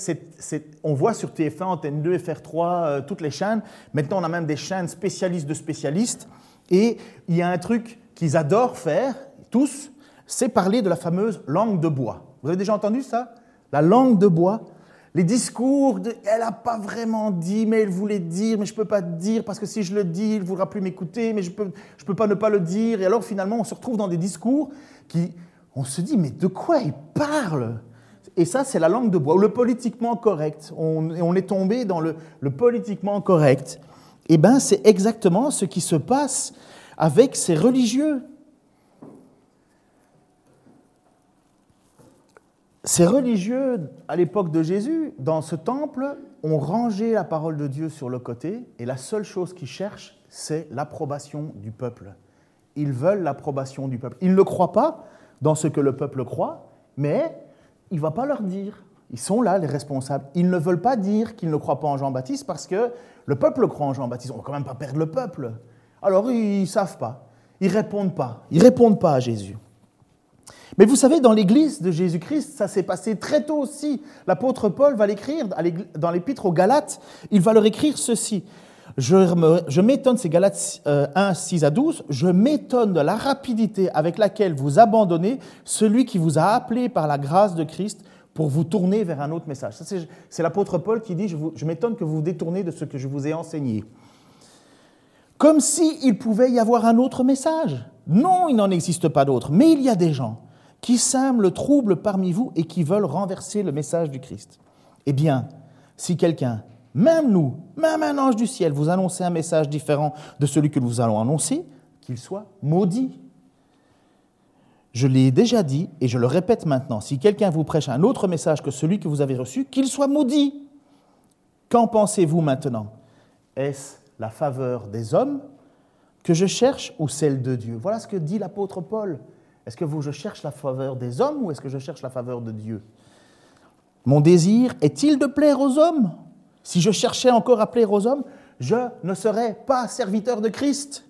[0.84, 4.46] on voit sur TF1, Antenne 2, FR3, euh, toutes les chaînes, maintenant on a même
[4.46, 6.28] des chaînes spécialistes de spécialistes,
[6.70, 9.16] et il y a un truc qu'ils adorent faire,
[9.50, 9.90] tous,
[10.28, 12.36] c'est parler de la fameuse langue de bois.
[12.44, 13.34] Vous avez déjà entendu ça?
[13.72, 14.62] La langue de bois
[15.14, 18.84] les discours, elle n'a pas vraiment dit, mais elle voulait dire, mais je ne peux
[18.84, 21.50] pas dire, parce que si je le dis, il ne voudra plus m'écouter, mais je
[21.50, 23.00] ne peux, je peux pas ne pas le dire.
[23.00, 24.70] Et alors finalement, on se retrouve dans des discours
[25.08, 25.32] qui,
[25.74, 27.80] on se dit, mais de quoi il parle?
[28.36, 30.72] Et ça, c'est la langue de bois, ou le politiquement correct.
[30.76, 33.80] On, on est tombé dans le, le politiquement correct.
[34.28, 36.52] Eh bien, c'est exactement ce qui se passe
[36.96, 38.22] avec ces religieux.
[42.88, 47.90] Ces religieux, à l'époque de Jésus, dans ce temple, ont rangé la parole de Dieu
[47.90, 52.14] sur le côté, et la seule chose qu'ils cherchent, c'est l'approbation du peuple.
[52.76, 54.16] Ils veulent l'approbation du peuple.
[54.22, 55.04] Ils ne croient pas
[55.42, 57.38] dans ce que le peuple croit, mais
[57.90, 58.82] il ne va pas leur dire.
[59.10, 60.24] Ils sont là, les responsables.
[60.34, 62.90] Ils ne veulent pas dire qu'ils ne croient pas en Jean-Baptiste parce que
[63.26, 64.32] le peuple croit en Jean-Baptiste.
[64.32, 65.52] On ne va quand même pas perdre le peuple.
[66.00, 67.28] Alors ils ne savent pas.
[67.60, 68.46] Ils répondent pas.
[68.50, 69.58] Ils répondent pas à Jésus.
[70.76, 74.02] Mais vous savez, dans l'Église de Jésus-Christ, ça s'est passé très tôt aussi.
[74.26, 75.46] L'apôtre Paul va l'écrire
[75.96, 78.44] dans l'épître aux Galates, il va leur écrire ceci.
[78.96, 84.54] Je m'étonne, c'est Galates 1, 6 à 12, je m'étonne de la rapidité avec laquelle
[84.54, 88.00] vous abandonnez celui qui vous a appelé par la grâce de Christ
[88.34, 89.74] pour vous tourner vers un autre message.
[90.30, 93.08] C'est l'apôtre Paul qui dit, je, m'étonne que vous vous détournez de ce que je
[93.08, 93.84] vous ai enseigné.
[95.38, 97.84] Comme s'il pouvait y avoir un autre message.
[98.08, 100.40] Non, il n'en existe pas d'autre, mais il y a des gens
[100.80, 104.58] qui sèment le trouble parmi vous et qui veulent renverser le message du Christ.
[105.06, 105.48] Eh bien,
[105.96, 110.46] si quelqu'un, même nous, même un ange du ciel, vous annonce un message différent de
[110.46, 111.66] celui que nous allons annoncer,
[112.00, 113.20] qu'il soit maudit.
[114.92, 118.26] Je l'ai déjà dit et je le répète maintenant, si quelqu'un vous prêche un autre
[118.26, 120.66] message que celui que vous avez reçu, qu'il soit maudit.
[121.68, 122.86] Qu'en pensez-vous maintenant?
[123.54, 125.40] Est-ce la faveur des hommes
[126.34, 129.20] je cherche ou celle de Dieu Voilà ce que dit l'apôtre Paul.
[129.66, 132.40] Est-ce que je cherche la faveur des hommes ou est-ce que je cherche la faveur
[132.40, 132.82] de Dieu?
[134.06, 136.12] Mon désir est-il de plaire aux hommes?
[136.62, 138.24] Si je cherchais encore à plaire aux hommes,
[138.60, 141.04] je ne serais pas serviteur de Christ.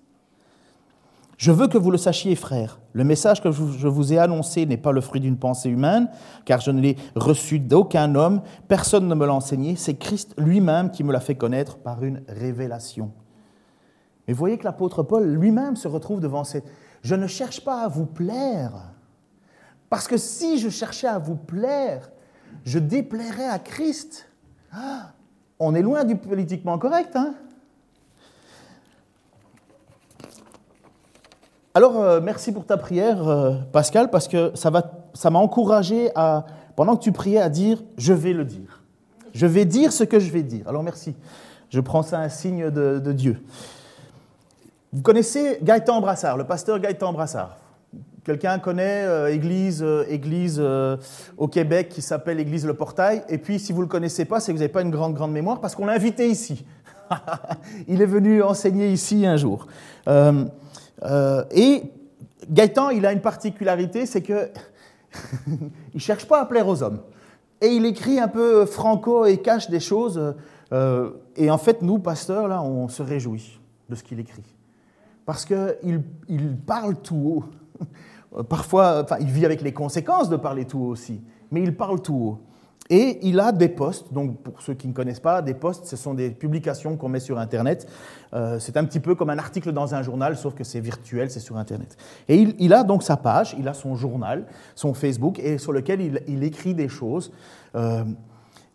[1.36, 2.80] Je veux que vous le sachiez, frères.
[2.92, 6.10] Le message que je vous ai annoncé n'est pas le fruit d'une pensée humaine,
[6.44, 10.90] car je ne l'ai reçu d'aucun homme, personne ne me l'a enseigné, c'est Christ lui-même
[10.90, 13.12] qui me l'a fait connaître par une révélation.
[14.28, 16.66] Mais voyez que l'apôtre Paul lui-même se retrouve devant cette...
[17.02, 18.72] Je ne cherche pas à vous plaire,
[19.88, 22.10] parce que si je cherchais à vous plaire,
[22.64, 24.28] je déplairais à Christ.
[24.72, 25.12] Ah,
[25.58, 27.34] on est loin du politiquement correct, hein?
[31.74, 36.44] Alors, euh, merci pour ta prière, euh, Pascal, parce que ça m'a ça encouragé, à,
[36.74, 38.82] pendant que tu priais, à dire Je vais le dire.
[39.32, 40.66] Je vais dire ce que je vais dire.
[40.68, 41.14] Alors, merci.
[41.70, 43.40] Je prends ça un signe de, Dieu.
[44.92, 47.58] Vous connaissez Gaëtan Brassard, le pasteur Gaëtan Brassard?
[48.24, 50.62] Quelqu'un connaît euh, église, église
[51.36, 53.22] au Québec qui s'appelle Église Le Portail?
[53.28, 55.14] Et puis, si vous ne le connaissez pas, c'est que vous n'avez pas une grande,
[55.14, 56.64] grande mémoire parce qu'on l'a invité ici.
[57.88, 59.66] Il est venu enseigner ici un jour.
[61.04, 61.82] Euh, et
[62.48, 64.50] Gaëtan, il a une particularité, c'est que
[65.94, 67.00] il cherche pas à plaire aux hommes.
[67.60, 70.34] Et il écrit un peu franco et cache des choses.
[70.72, 74.44] Euh, et en fait, nous, pasteurs, là, on se réjouit de ce qu'il écrit.
[75.28, 77.44] Parce qu'il il parle tout
[78.34, 78.44] haut.
[78.48, 82.00] Parfois, enfin, il vit avec les conséquences de parler tout haut aussi, mais il parle
[82.00, 82.38] tout haut.
[82.88, 85.96] Et il a des posts, donc pour ceux qui ne connaissent pas, des posts, ce
[85.96, 87.86] sont des publications qu'on met sur Internet.
[88.32, 91.30] Euh, c'est un petit peu comme un article dans un journal, sauf que c'est virtuel,
[91.30, 91.98] c'est sur Internet.
[92.26, 96.22] Et il, a donc sa page, il a son journal, son Facebook, et sur lequel
[96.26, 97.32] il, écrit des choses.
[97.74, 98.02] Euh,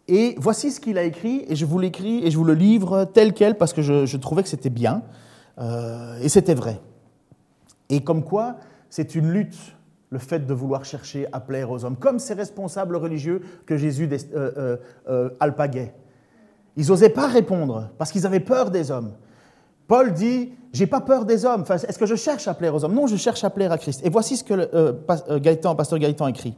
[0.08, 3.06] et voici ce qu'il a écrit, et je vous l'écris et je vous le livre
[3.06, 5.02] tel quel parce que je, trouvais que c'était bien,
[5.60, 6.80] euh, et c'était vrai.
[7.90, 8.58] Et comme quoi,
[8.90, 9.76] c'est une lutte
[10.14, 14.08] le fait de vouloir chercher à plaire aux hommes, comme ces responsables religieux que Jésus
[14.12, 14.78] euh, euh,
[15.10, 15.96] euh, alpaguait.
[16.78, 19.14] Ils n'osaient pas répondre parce qu'ils avaient peur des hommes.
[19.88, 21.64] Paul dit, j'ai pas peur des hommes.
[21.68, 22.94] Est-ce que je cherche à plaire aux hommes?
[22.94, 24.02] Non, je cherche à plaire à Christ.
[24.06, 26.56] Et voici ce que le, Gaëtan, pasteur Gaëtan écrit.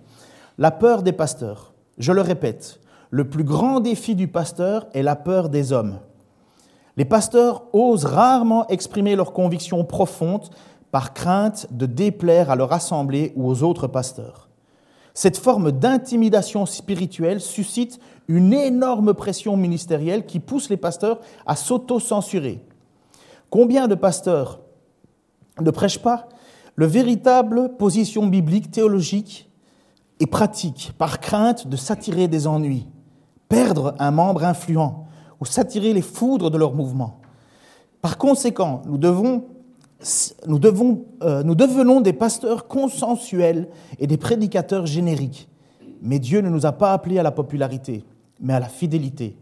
[0.58, 1.73] La peur des pasteurs.
[1.97, 5.99] Je le répète, le plus grand défi du pasteur est la peur des hommes.
[6.97, 10.49] Les pasteurs osent rarement exprimer leurs convictions profondes
[10.91, 14.49] par crainte de déplaire à leur assemblée ou aux autres pasteurs.
[15.13, 22.62] Cette forme d'intimidation spirituelle suscite une énorme pression ministérielle qui pousse les pasteurs à s'auto-censurer.
[23.49, 24.60] Combien de pasteurs
[25.62, 26.27] ne prêchent pas
[26.75, 29.49] le véritable position biblique, théologique
[30.19, 32.88] et pratique par crainte de s'attirer des ennuis,
[33.47, 35.05] perdre un membre influent
[35.39, 37.19] ou s'attirer les foudres de leur mouvement
[38.02, 39.45] Par conséquent, nous devons
[41.24, 43.69] euh, devenons des pasteurs consensuels
[44.00, 45.50] et des prédicateurs génériques.
[46.02, 48.04] Mais Dieu ne nous a pas appelés à la popularité,
[48.39, 49.38] mais à la fidélité.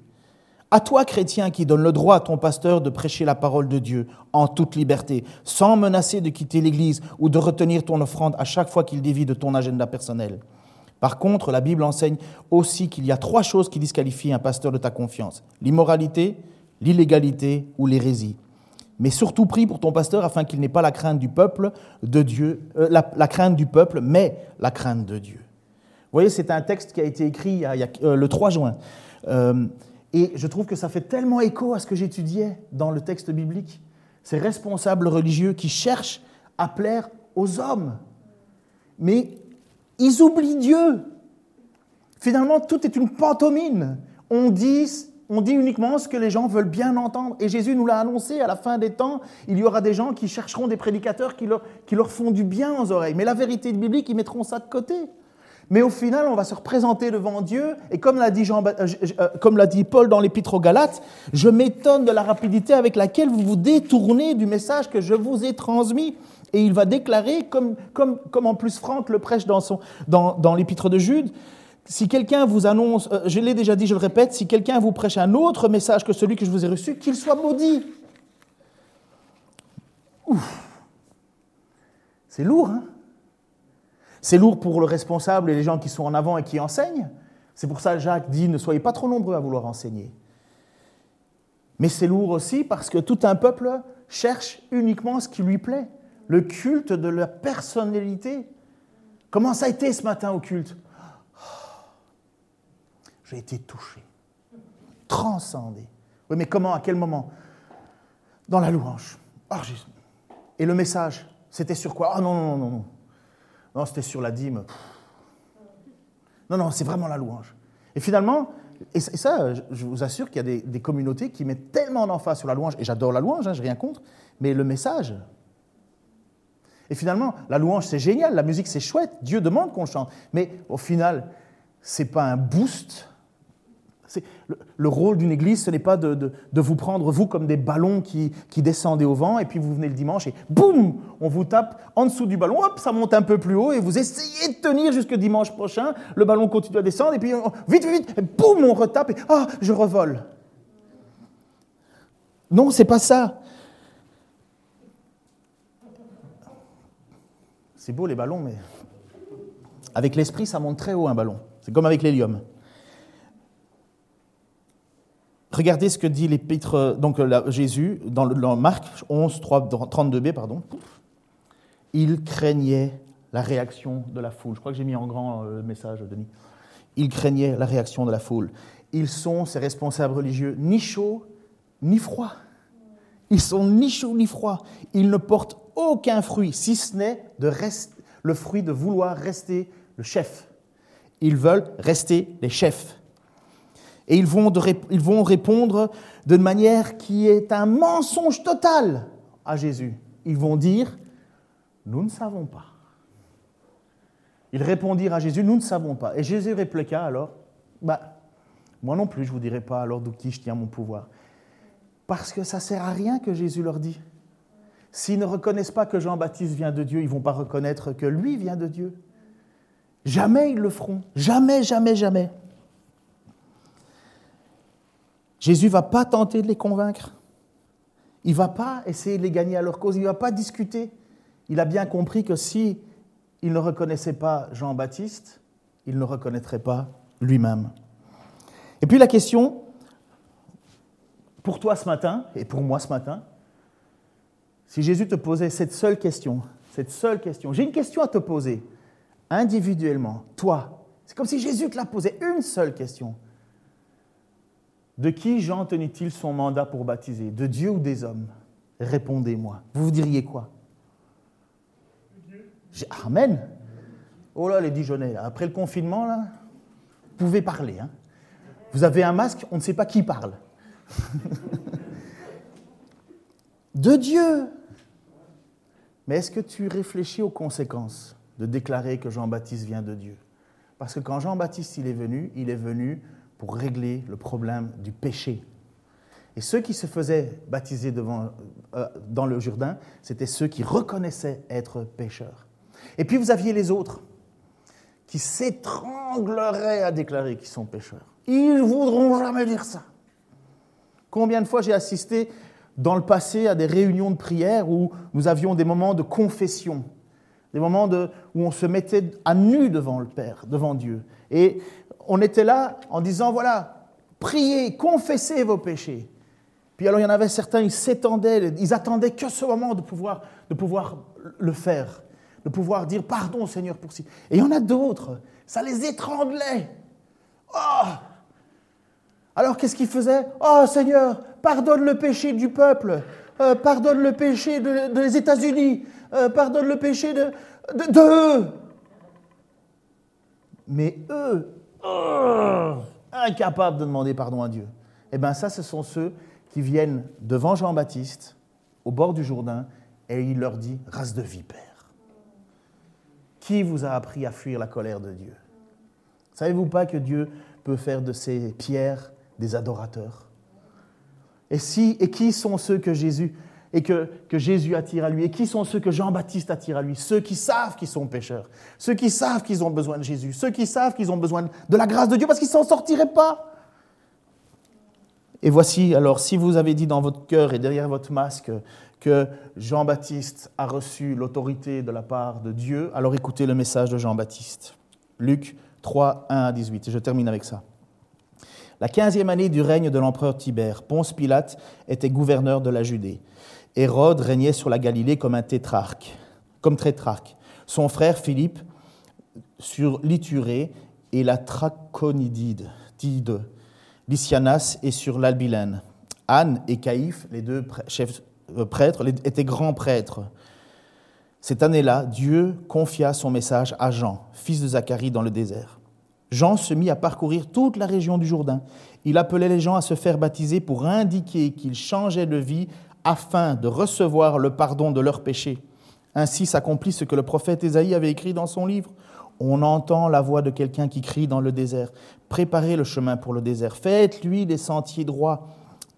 [0.71, 3.77] À toi, chrétien, qui donne le droit à ton pasteur de prêcher la parole de
[3.77, 8.43] Dieu en toute liberté, sans menacer de quitter l'Église ou de retenir ton offrande à
[8.43, 10.39] chaque fois qu'il dévie de ton agenda personnel.
[11.03, 12.15] Par contre, la Bible enseigne
[12.49, 15.43] aussi qu'il y a trois choses qui disqualifient un pasteur de ta confiance.
[15.61, 16.37] L'immoralité,
[16.79, 18.37] l'illégalité ou l'hérésie
[18.99, 21.71] mais surtout prie pour ton pasteur afin qu'il n'ait pas la crainte du peuple
[22.03, 25.39] de Dieu, euh, la, crainte du peuple, mais la crainte de Dieu.
[25.39, 28.77] Vous voyez, c'est un texte qui a été écrit euh, le 3 juin.
[29.27, 29.65] Euh,
[30.13, 33.29] et je trouve que ça fait tellement écho à ce que j'étudiais dans le texte
[33.29, 33.81] biblique.
[34.23, 36.21] Ces responsables religieux qui cherchent
[36.57, 37.97] à plaire aux hommes.
[38.99, 39.42] Mais
[39.99, 41.01] ils oublient Dieu.
[42.19, 43.97] Finalement, tout est une pantomime.
[44.29, 44.87] On dit
[45.29, 47.35] on dit uniquement ce que les gens veulent bien entendre.
[47.39, 50.13] Et Jésus nous l'a annoncé, à la fin des temps, il y aura des gens
[50.13, 53.15] qui chercheront des prédicateurs qui leur, font du bien aux oreilles.
[53.15, 54.93] Mais la vérité biblique, ils mettront ça de côté.
[55.69, 57.77] Mais au final, on va se représenter devant Dieu.
[57.89, 58.87] Et comme l'a dit, euh,
[59.19, 61.01] euh, comme l'a dit Paul dans l'Épître aux Galates,
[61.31, 65.45] je m'étonne de la rapidité avec laquelle vous vous détournez du message que je vous
[65.45, 66.15] ai transmis.
[66.53, 67.75] Et il va déclarer, comme,
[68.33, 71.31] en plus Franck le prêche dans l'Épître de Jude,
[71.85, 74.91] si quelqu'un vous annonce, euh, je l'ai déjà dit, je le répète, si quelqu'un vous
[74.91, 77.85] prêche un autre message que celui que je vous ai reçu, qu'il soit maudit.
[80.27, 80.69] Ouf.
[82.29, 82.85] C'est lourd, hein
[84.21, 87.09] C'est lourd pour le responsable et les gens qui sont en avant et qui enseignent.
[87.53, 90.11] C'est pour ça que Jacques dit ne soyez pas trop nombreux à vouloir enseigner.
[91.79, 95.87] Mais c'est lourd aussi parce que tout un peuple cherche uniquement ce qui lui plaît,
[96.27, 98.47] le culte de la personnalité.
[99.29, 100.75] Comment ça a été ce matin au culte?
[103.25, 104.03] J'ai été touché,
[105.07, 105.87] transcendé.
[106.29, 107.31] Oui, mais comment, à quel moment?
[108.47, 109.17] Dans la louange.
[109.49, 109.55] Oh,
[110.59, 112.13] Et le message, c'était sur quoi?
[112.17, 112.85] Oh non, non, non, non.
[113.75, 114.65] Non, c'était sur la dîme.
[116.49, 117.55] Non, non, c'est vraiment la louange.
[117.95, 118.51] Et finalement,
[118.93, 122.39] et ça, je vous assure qu'il y a des, communautés qui mettent tellement en emphase
[122.39, 124.01] sur la louange, et j'adore la louange, hein, je n'ai rien contre,
[124.39, 125.15] mais le message.
[126.93, 130.51] Et finalement, la louange, c'est génial, la musique, c'est chouette, Dieu demande qu'on chante, mais
[130.69, 131.25] au final,
[131.81, 133.07] ce n'est pas un boost
[134.77, 138.31] le, rôle d'une église, ce n'est pas de, vous prendre, vous, comme des ballons qui,
[138.57, 142.05] descendaient au vent, et puis vous venez le dimanche et boum, on vous tape en
[142.05, 144.91] dessous du ballon, hop, ça monte un peu plus haut, et vous essayez de tenir
[144.91, 147.31] jusqu'à dimanche prochain, le ballon continue à descendre, et puis
[147.67, 150.25] vite, vite, boum, on retape, et ah, je revole.
[152.51, 153.39] Non, c'est pas ça.
[157.85, 158.55] C'est beau les ballons, mais
[159.93, 161.39] avec l'esprit, ça monte très haut un ballon.
[161.59, 162.39] C'est comme avec l'hélium.
[165.51, 167.19] Regardez ce que dit l'épître, donc
[167.49, 170.63] Jésus, dans, Marc 11, 3, 32b, pardon.
[171.91, 173.01] Il craignait
[173.33, 174.55] la réaction de la foule.
[174.55, 176.27] Je crois que j'ai mis en grand euh, le message, Denis.
[176.95, 178.51] Il craignait la réaction de la foule.
[178.93, 181.25] Ils sont, ces responsables religieux, ni chauds
[181.81, 182.31] ni froids.
[183.29, 184.61] Ils sont ni chauds ni froids.
[184.93, 187.23] Ils ne portent aucun fruit, si ce n'est
[188.23, 190.47] le fruit de vouloir rester le chef.
[191.21, 192.97] Ils veulent rester les chefs.
[194.07, 194.51] Et ils vont,
[194.89, 195.91] ils vont répondre
[196.25, 199.07] d'une manière qui est un mensonge total
[199.45, 199.97] à Jésus.
[200.25, 200.97] Ils vont dire,
[201.85, 202.65] nous ne savons pas.
[204.51, 206.15] Ils répondirent à Jésus, nous ne savons pas.
[206.17, 207.31] Et Jésus répliqua alors,
[207.81, 208.17] bah,
[208.81, 211.07] moi non plus, je ne vous dirai pas alors d'où qui je tiens mon pouvoir.
[212.05, 213.99] Parce que ça ne sert à rien que Jésus leur dit.
[214.95, 218.05] S'ils ne reconnaissent pas que Jean-Baptiste vient de Dieu, ils ne vont pas reconnaître que
[218.05, 218.93] lui vient de Dieu.
[220.05, 221.01] Jamais ils le feront.
[221.15, 222.31] Jamais, jamais, jamais.
[225.39, 227.15] Jésus ne va pas tenter de les convaincre.
[228.23, 229.95] Il ne va pas essayer de les gagner à leur cause.
[229.95, 230.91] Il ne va pas discuter.
[231.49, 232.79] Il a bien compris que si
[233.41, 235.41] il ne reconnaissait pas Jean-Baptiste,
[235.87, 236.87] il ne reconnaîtrait pas
[237.19, 237.71] lui-même.
[238.83, 239.63] Et puis la question,
[241.41, 243.23] pour toi ce matin, et pour moi ce matin,
[244.73, 248.17] si Jésus te posait cette seule question, cette seule question, j'ai une question à te
[248.17, 248.63] poser,
[249.29, 253.13] individuellement, toi, c'est comme si Jésus te la posait, une seule question.
[254.97, 257.29] De qui Jean tenait-il son mandat pour baptiser?
[257.29, 258.25] De Dieu ou des hommes?
[258.79, 259.61] Répondez-moi.
[259.75, 260.49] Vous vous diriez quoi?
[263.05, 263.47] Amen.
[264.33, 266.29] Oh là, les Dijonais, après le confinement, là,
[267.11, 267.77] vous pouvez parler.
[267.79, 267.91] Hein.
[268.71, 270.33] Vous avez un masque, on ne sait pas qui parle.
[273.75, 274.47] de Dieu.
[276.07, 280.17] Mais est-ce que tu réfléchis aux conséquences de déclarer que Jean-Baptiste vient de Dieu?
[280.77, 283.01] Parce que quand Jean-Baptiste il est venu, il est venu
[283.37, 285.43] pour régler le problème du péché.
[286.35, 288.31] Et ceux qui se faisaient baptiser devant,
[288.73, 292.47] euh, dans le Jourdain, c'était ceux qui reconnaissaient être pécheurs.
[292.97, 294.01] Et puis vous aviez les autres
[295.05, 298.13] qui s'étrangleraient à déclarer qu'ils sont pécheurs.
[298.25, 299.83] Ils ne voudront jamais dire ça.
[301.11, 302.29] Combien de fois j'ai assisté
[302.77, 306.83] dans le passé à des réunions de prière où nous avions des moments de confession,
[307.53, 311.03] des moments où on se mettait à nu devant le Père, devant Dieu.
[311.29, 311.61] Et
[312.07, 313.87] on était là en disant, voilà,
[314.19, 316.09] priez, confessez vos péchés.
[316.77, 319.81] Puis alors il y en avait certains, ils s'étendaient, ils attendaient que ce moment de
[319.81, 320.97] pouvoir, de pouvoir
[321.37, 322.01] le faire,
[322.43, 324.05] de pouvoir dire pardon Seigneur pour ci.
[324.31, 326.69] Et il y en a d'autres, ça les étranglait.
[329.35, 333.01] Alors qu'est-ce qu'ils faisaient Oh Seigneur, pardonne le péché du peuple,
[333.41, 337.31] euh, pardonne le péché des États-Unis, euh, pardonne le péché de,
[337.91, 338.47] de, eux.
[340.67, 341.49] Mais eux,
[343.11, 344.67] incapables de demander pardon à Dieu.
[345.11, 346.13] Eh bien ça, ce sont ceux
[346.49, 348.35] qui viennent devant Jean-Baptiste,
[348.85, 349.65] au bord du Jourdain,
[350.09, 351.89] et il leur dit, race de vipère,
[353.39, 355.33] qui vous a appris à fuir la colère de Dieu?
[356.33, 357.29] Savez-vous pas que Dieu
[357.63, 360.27] peut faire de ces pierres des adorateurs
[361.53, 363.35] et, si, et qui sont ceux que Jésus
[363.73, 365.23] et que, Jésus attire à lui?
[365.23, 366.95] Et qui sont ceux que Jean-Baptiste attire à lui?
[366.95, 370.51] Ceux qui savent qu'ils sont pécheurs, ceux qui savent qu'ils ont besoin de Jésus, ceux
[370.51, 373.13] qui savent qu'ils ont besoin de la grâce de Dieu parce qu'ils ne s'en sortiraient
[373.13, 373.51] pas.
[375.41, 378.51] Et voici, alors, si vous avez dit dans votre cœur et derrière votre masque
[378.99, 379.27] que
[379.57, 384.75] Jean-Baptiste a reçu l'autorité de la part de Dieu, alors écoutez le message de Jean-Baptiste.
[385.19, 386.87] Luc 3, 1 à 18.
[386.87, 387.63] Et je termine avec ça.
[388.81, 391.57] La quinzième année du règne de l'empereur Tibère, Ponce Pilate
[391.87, 393.21] était gouverneur de la Judée.
[393.75, 396.15] Hérode régnait sur la Galilée comme un tétrarque,
[396.61, 397.35] comme tétrarque.
[397.65, 398.59] Son frère Philippe
[399.59, 400.71] sur l'Iturée
[401.11, 402.69] et la Traconidide,
[404.07, 405.81] Lysianas et sur l'Albilène.
[406.27, 408.21] Anne et Caïphe, les deux chefs
[408.57, 410.21] euh, prêtres, étaient grands prêtres.
[411.41, 415.79] Cette année-là, Dieu confia son message à Jean, fils de Zacharie, dans le désert.
[416.33, 418.61] Jean se mit à parcourir toute la région du Jourdain.
[419.05, 422.67] Il appelait les gens à se faire baptiser pour indiquer qu'ils changeaient de vie
[423.03, 425.59] afin de recevoir le pardon de leurs péchés.
[426.15, 428.89] Ainsi s'accomplit ce que le prophète Ésaïe avait écrit dans son livre.
[429.39, 431.91] On entend la voix de quelqu'un qui crie dans le désert.
[432.29, 433.75] Préparez le chemin pour le désert.
[433.75, 435.47] Faites-lui des sentiers droits.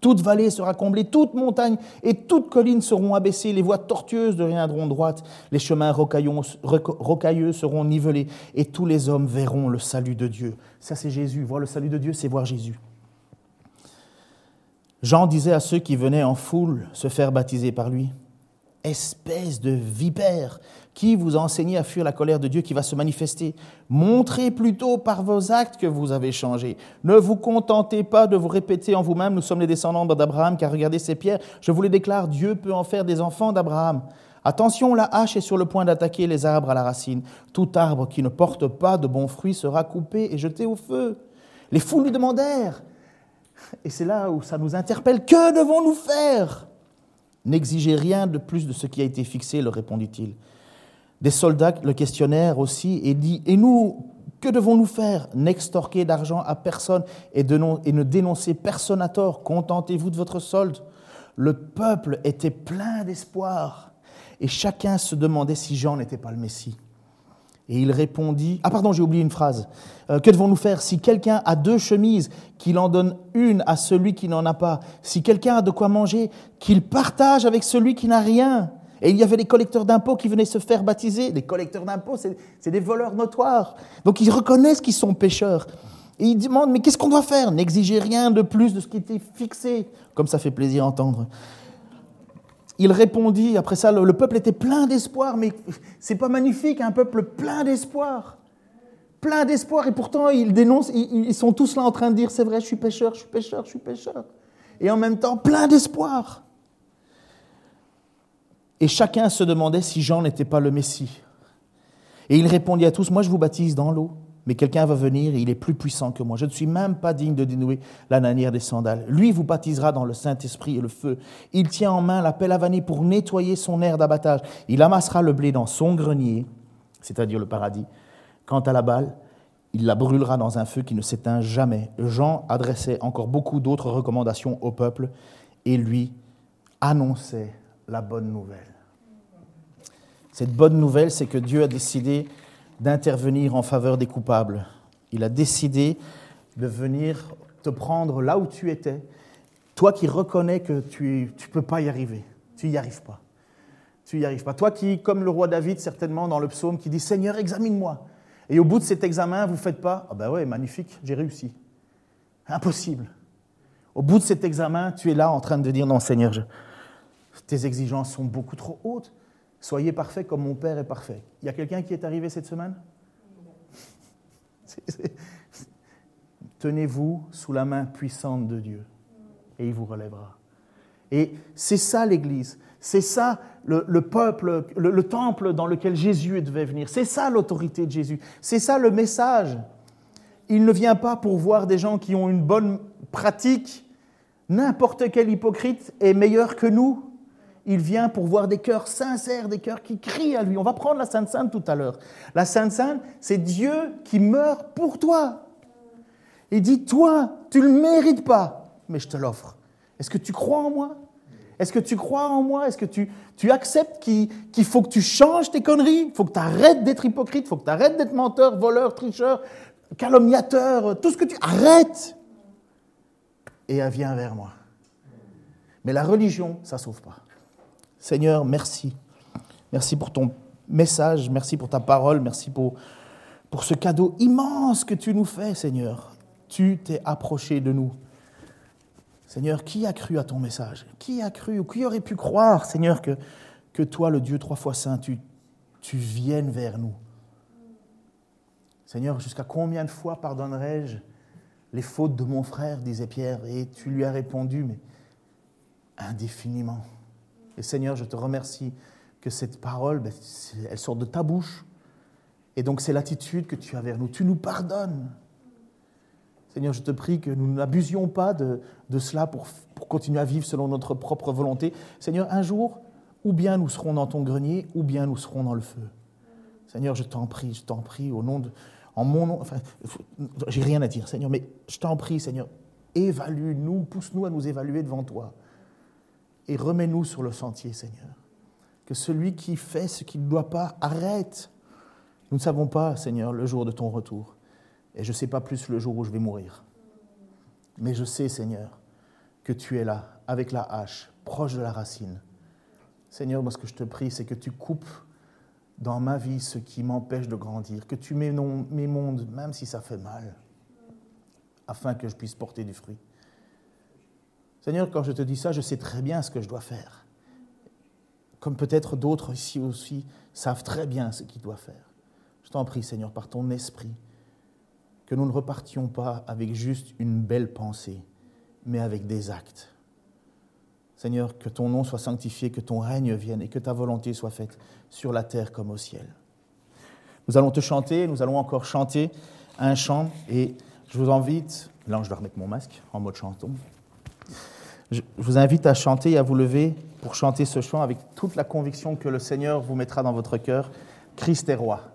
[0.06, 4.86] Toute vallée sera comblée, toute montagne et toute colline seront abaissées, les voies tortueuses deviendront
[4.86, 10.54] droites, les chemins rocailleux seront nivelés, et tous les hommes verront le salut de Dieu.
[10.78, 11.42] Ça, c'est Jésus.
[11.42, 12.78] Voir le salut de Dieu, c'est voir Jésus.
[15.02, 18.10] Jean disait à ceux qui venaient en foule se faire baptiser par lui,
[18.86, 20.60] Espèce de vipère,
[20.94, 23.56] qui vous a enseigné à fuir la colère de Dieu qui va se manifester
[23.88, 26.76] Montrez plutôt par vos actes que vous avez changé.
[27.02, 30.70] Ne vous contentez pas de vous répéter en vous-même, nous sommes les descendants d'Abraham, car
[30.70, 34.02] regardez ces pierres, je vous les déclare, Dieu peut en faire des enfants d'Abraham.
[34.44, 37.22] Attention, la hache est sur le point d'attaquer les arbres à la racine.
[37.52, 41.18] Tout arbre qui ne porte pas de bons fruits sera coupé et jeté au feu.
[41.72, 42.84] Les foules lui demandèrent,
[43.84, 46.68] et c'est là où ça nous interpelle, que devons-nous faire?
[47.46, 50.34] N'exigez rien de plus de ce qui a été fixé, leur répondit-il.
[51.20, 54.04] Des soldats le questionnèrent aussi et dit Et nous,
[54.40, 55.28] que devons-nous faire?
[55.32, 59.44] N'extorquez d'argent à personne et, ne dénoncez personne à tort.
[59.44, 60.78] Contentez-vous de votre solde.
[61.36, 63.92] Le peuple était plein d'espoir
[64.40, 66.76] et chacun se demandait si Jean n'était pas le Messie.
[67.68, 69.68] Et il répondit, ah pardon, j'ai oublié une phrase.
[70.08, 74.14] Euh, que devons-nous faire Si quelqu'un a deux chemises, qu'il en donne une à celui
[74.14, 74.80] qui n'en a pas?
[75.02, 78.70] Si quelqu'un a de quoi manger, qu'il partage avec celui qui n'a rien.
[79.02, 81.32] Et il y avait des collecteurs d'impôts qui venaient se faire baptiser.
[81.32, 83.74] Les collecteurs d'impôts, c'est des voleurs notoires.
[84.04, 85.66] Donc ils reconnaissent qu'ils sont pécheurs.
[86.18, 87.50] Et ils demandent, mais qu'est-ce qu'on doit faire?
[87.50, 89.86] N'exigez rien de plus de ce qui était fixé.
[90.14, 91.26] Comme ça fait plaisir à entendre
[92.78, 95.52] il répondit, après ça, le, peuple était plein d'espoir, mais
[95.98, 98.38] c'est pas magnifique, un peuple plein d'espoir.
[99.20, 102.44] Plein d'espoir, et pourtant ils dénoncent, ils, sont tous là en train de dire c'est
[102.44, 104.24] vrai, je suis pécheur, je suis pécheur, je suis pécheur.
[104.80, 106.42] Et en même temps, plein d'espoir.
[108.78, 111.22] Et chacun se demandait si Jean n'était pas le Messie.
[112.28, 114.10] Et il répondit à tous Moi, je vous baptise dans l'eau
[114.46, 116.36] mais quelqu'un va venir il est plus puissant que moi.
[116.36, 117.80] Je ne suis même pas digne de dénouer
[118.10, 119.04] la lanière des sandales.
[119.08, 121.18] Lui vous baptisera dans le Saint-Esprit et le feu.
[121.52, 124.40] Il tient en main la pelle à vanille pour nettoyer son air d'abattage.
[124.68, 126.46] Il amassera le blé dans son grenier,
[127.00, 127.84] c'est-à-dire le paradis.
[128.46, 129.14] Quant à la balle,
[129.72, 131.90] il la brûlera dans un feu qui ne s'éteint jamais.
[131.98, 135.10] Jean adressait encore beaucoup d'autres recommandations au peuple
[135.64, 136.12] et lui
[136.80, 137.52] annonçait
[137.88, 138.58] la bonne nouvelle.
[140.32, 142.28] Cette bonne nouvelle, c'est que Dieu a décidé
[142.80, 144.66] d'intervenir en faveur des coupables.
[145.12, 145.98] Il a décidé
[146.56, 149.02] de venir te prendre là où tu étais,
[149.74, 152.24] toi qui reconnais que tu ne peux pas y arriver,
[152.56, 153.20] tu n'y arrives pas.
[154.06, 154.54] Tu n'y arrives pas.
[154.54, 158.06] Toi qui, comme le roi David certainement dans le psaume, qui dit Seigneur, examine-moi.
[158.48, 161.14] Et au bout de cet examen, vous ne faites pas Ah ben ouais, magnifique, j'ai
[161.14, 161.52] réussi.
[162.46, 163.06] Impossible.
[163.94, 166.32] Au bout de cet examen, tu es là en train de dire Non, Seigneur,
[167.46, 169.12] tes exigences sont beaucoup trop hautes.
[169.66, 171.24] Soyez parfait comme mon Père est parfait.
[171.42, 172.76] Il y a quelqu'un qui est arrivé cette semaine?
[176.60, 178.84] Tenez-vous sous la main puissante de Dieu
[179.58, 180.38] et il vous relèvera.
[181.10, 186.88] Et c'est ça l'Église, c'est ça le, peuple, le, temple dans lequel Jésus devait venir,
[186.88, 189.58] c'est ça l'autorité de Jésus, c'est ça le message.
[190.48, 192.78] Il ne vient pas pour voir des gens qui ont une bonne
[193.10, 193.84] pratique.
[194.48, 197.15] N'importe quel hypocrite est meilleur que nous
[197.66, 200.56] il vient pour voir des cœurs sincères, des cœurs qui crient à lui.
[200.56, 201.98] On va prendre la Sainte Sainte tout à l'heure.
[202.34, 205.48] La Sainte Sainte, c'est Dieu qui meurt pour toi.
[206.52, 209.56] Il dit, toi, tu ne le mérites pas, mais je te l'offre.
[209.98, 210.96] Est-ce que tu crois en moi?
[211.58, 212.68] Est-ce que tu crois en moi?
[212.68, 216.06] Est-ce que tu, tu acceptes qu'il faut que tu changes tes conneries?
[216.10, 218.94] Il faut que tu arrêtes d'être hypocrite, il faut que tu arrêtes d'être menteur, voleur,
[218.94, 219.42] tricheur,
[219.96, 221.36] calomniateur, tout ce que tu...
[221.40, 222.16] Arrête
[223.68, 224.50] Et elle vient vers moi.
[225.84, 227.25] Mais la religion, ça ne sauve pas.
[228.06, 228.94] Seigneur, merci.
[229.72, 230.30] Merci pour ton
[230.68, 232.74] message, merci pour ta parole, merci pour,
[233.60, 236.14] ce cadeau immense que tu nous fais, Seigneur.
[236.46, 237.92] Tu t'es approché de nous.
[239.26, 240.86] Seigneur, qui a cru à ton message?
[241.00, 243.18] Qui a cru ou qui aurait pu croire, Seigneur, que,
[243.72, 245.18] que toi, le Dieu trois fois saint, tu,
[245.80, 246.94] tu viennes vers nous?
[248.84, 250.98] Seigneur, jusqu'à combien de fois pardonnerai-je
[251.72, 252.78] les fautes de mon frère?
[252.78, 253.44] disait Pierre.
[253.46, 254.78] Et tu lui as répondu, mais
[255.98, 256.84] indéfiniment.
[257.56, 258.72] Et Seigneur, je te remercie
[259.20, 260.12] que cette parole, ben,
[260.70, 261.64] elle sort de ta bouche.
[262.56, 264.08] Et donc c'est l'attitude que tu as vers nous.
[264.08, 265.10] Tu nous pardonnes.
[266.54, 268.60] Seigneur, je te prie que nous n'abusions pas de,
[268.98, 271.74] cela pour, pour, continuer à vivre selon notre propre volonté.
[272.00, 272.78] Seigneur, un jour
[273.26, 275.82] ou bien nous serons dans ton grenier, ou bien nous serons dans le feu.
[276.68, 278.52] Seigneur, je t'en prie, je t'en prie, au nom de,
[278.94, 279.56] en mon nom, enfin,
[280.46, 282.46] j'ai rien à dire, Seigneur, mais je t'en prie, Seigneur,
[282.94, 285.34] évalue-nous, pousse-nous à nous évaluer devant toi,
[286.48, 288.14] et remets-nous sur le sentier, Seigneur.
[288.84, 291.50] Que celui qui fait ce qu'il ne doit pas arrête.
[292.30, 294.36] Nous ne savons pas, Seigneur, le jour de ton retour,
[294.94, 296.64] et je ne sais pas plus le jour où je vais mourir.
[297.78, 298.78] Mais je sais, Seigneur,
[299.44, 302.20] que tu es là, avec la hache, proche de la racine.
[303.10, 304.88] Seigneur, moi ce que je te prie, c'est que tu coupes
[305.78, 309.98] dans ma vie ce qui m'empêche de grandir, que tu m'émondes, même si ça fait
[309.98, 310.34] mal,
[311.68, 312.98] afin que je puisse porter du fruit.
[314.66, 317.06] Seigneur, quand je te dis ça, je sais très bien ce que je dois faire.
[318.40, 321.92] Comme peut-être d'autres ici aussi savent très bien ce qu'ils doivent faire.
[322.42, 323.94] Je t'en prie, Seigneur, par ton esprit,
[325.06, 328.02] que nous ne repartions pas avec juste une belle pensée,
[328.64, 329.72] mais avec des actes.
[330.96, 334.30] Seigneur, que ton nom soit sanctifié, que ton règne vienne et que ta volonté soit
[334.30, 334.58] faite
[334.90, 336.12] sur la terre comme au ciel.
[337.28, 339.12] Nous allons te chanter, nous allons encore chanter
[339.60, 340.56] un chant et
[340.88, 343.50] je vous invite, là je dois remettre mon masque en mode chanton,
[344.90, 348.36] je vous invite à chanter et à vous lever pour chanter ce chant avec toute
[348.36, 350.70] la conviction que le Seigneur vous mettra dans votre cœur.
[351.16, 351.90] Christ est roi.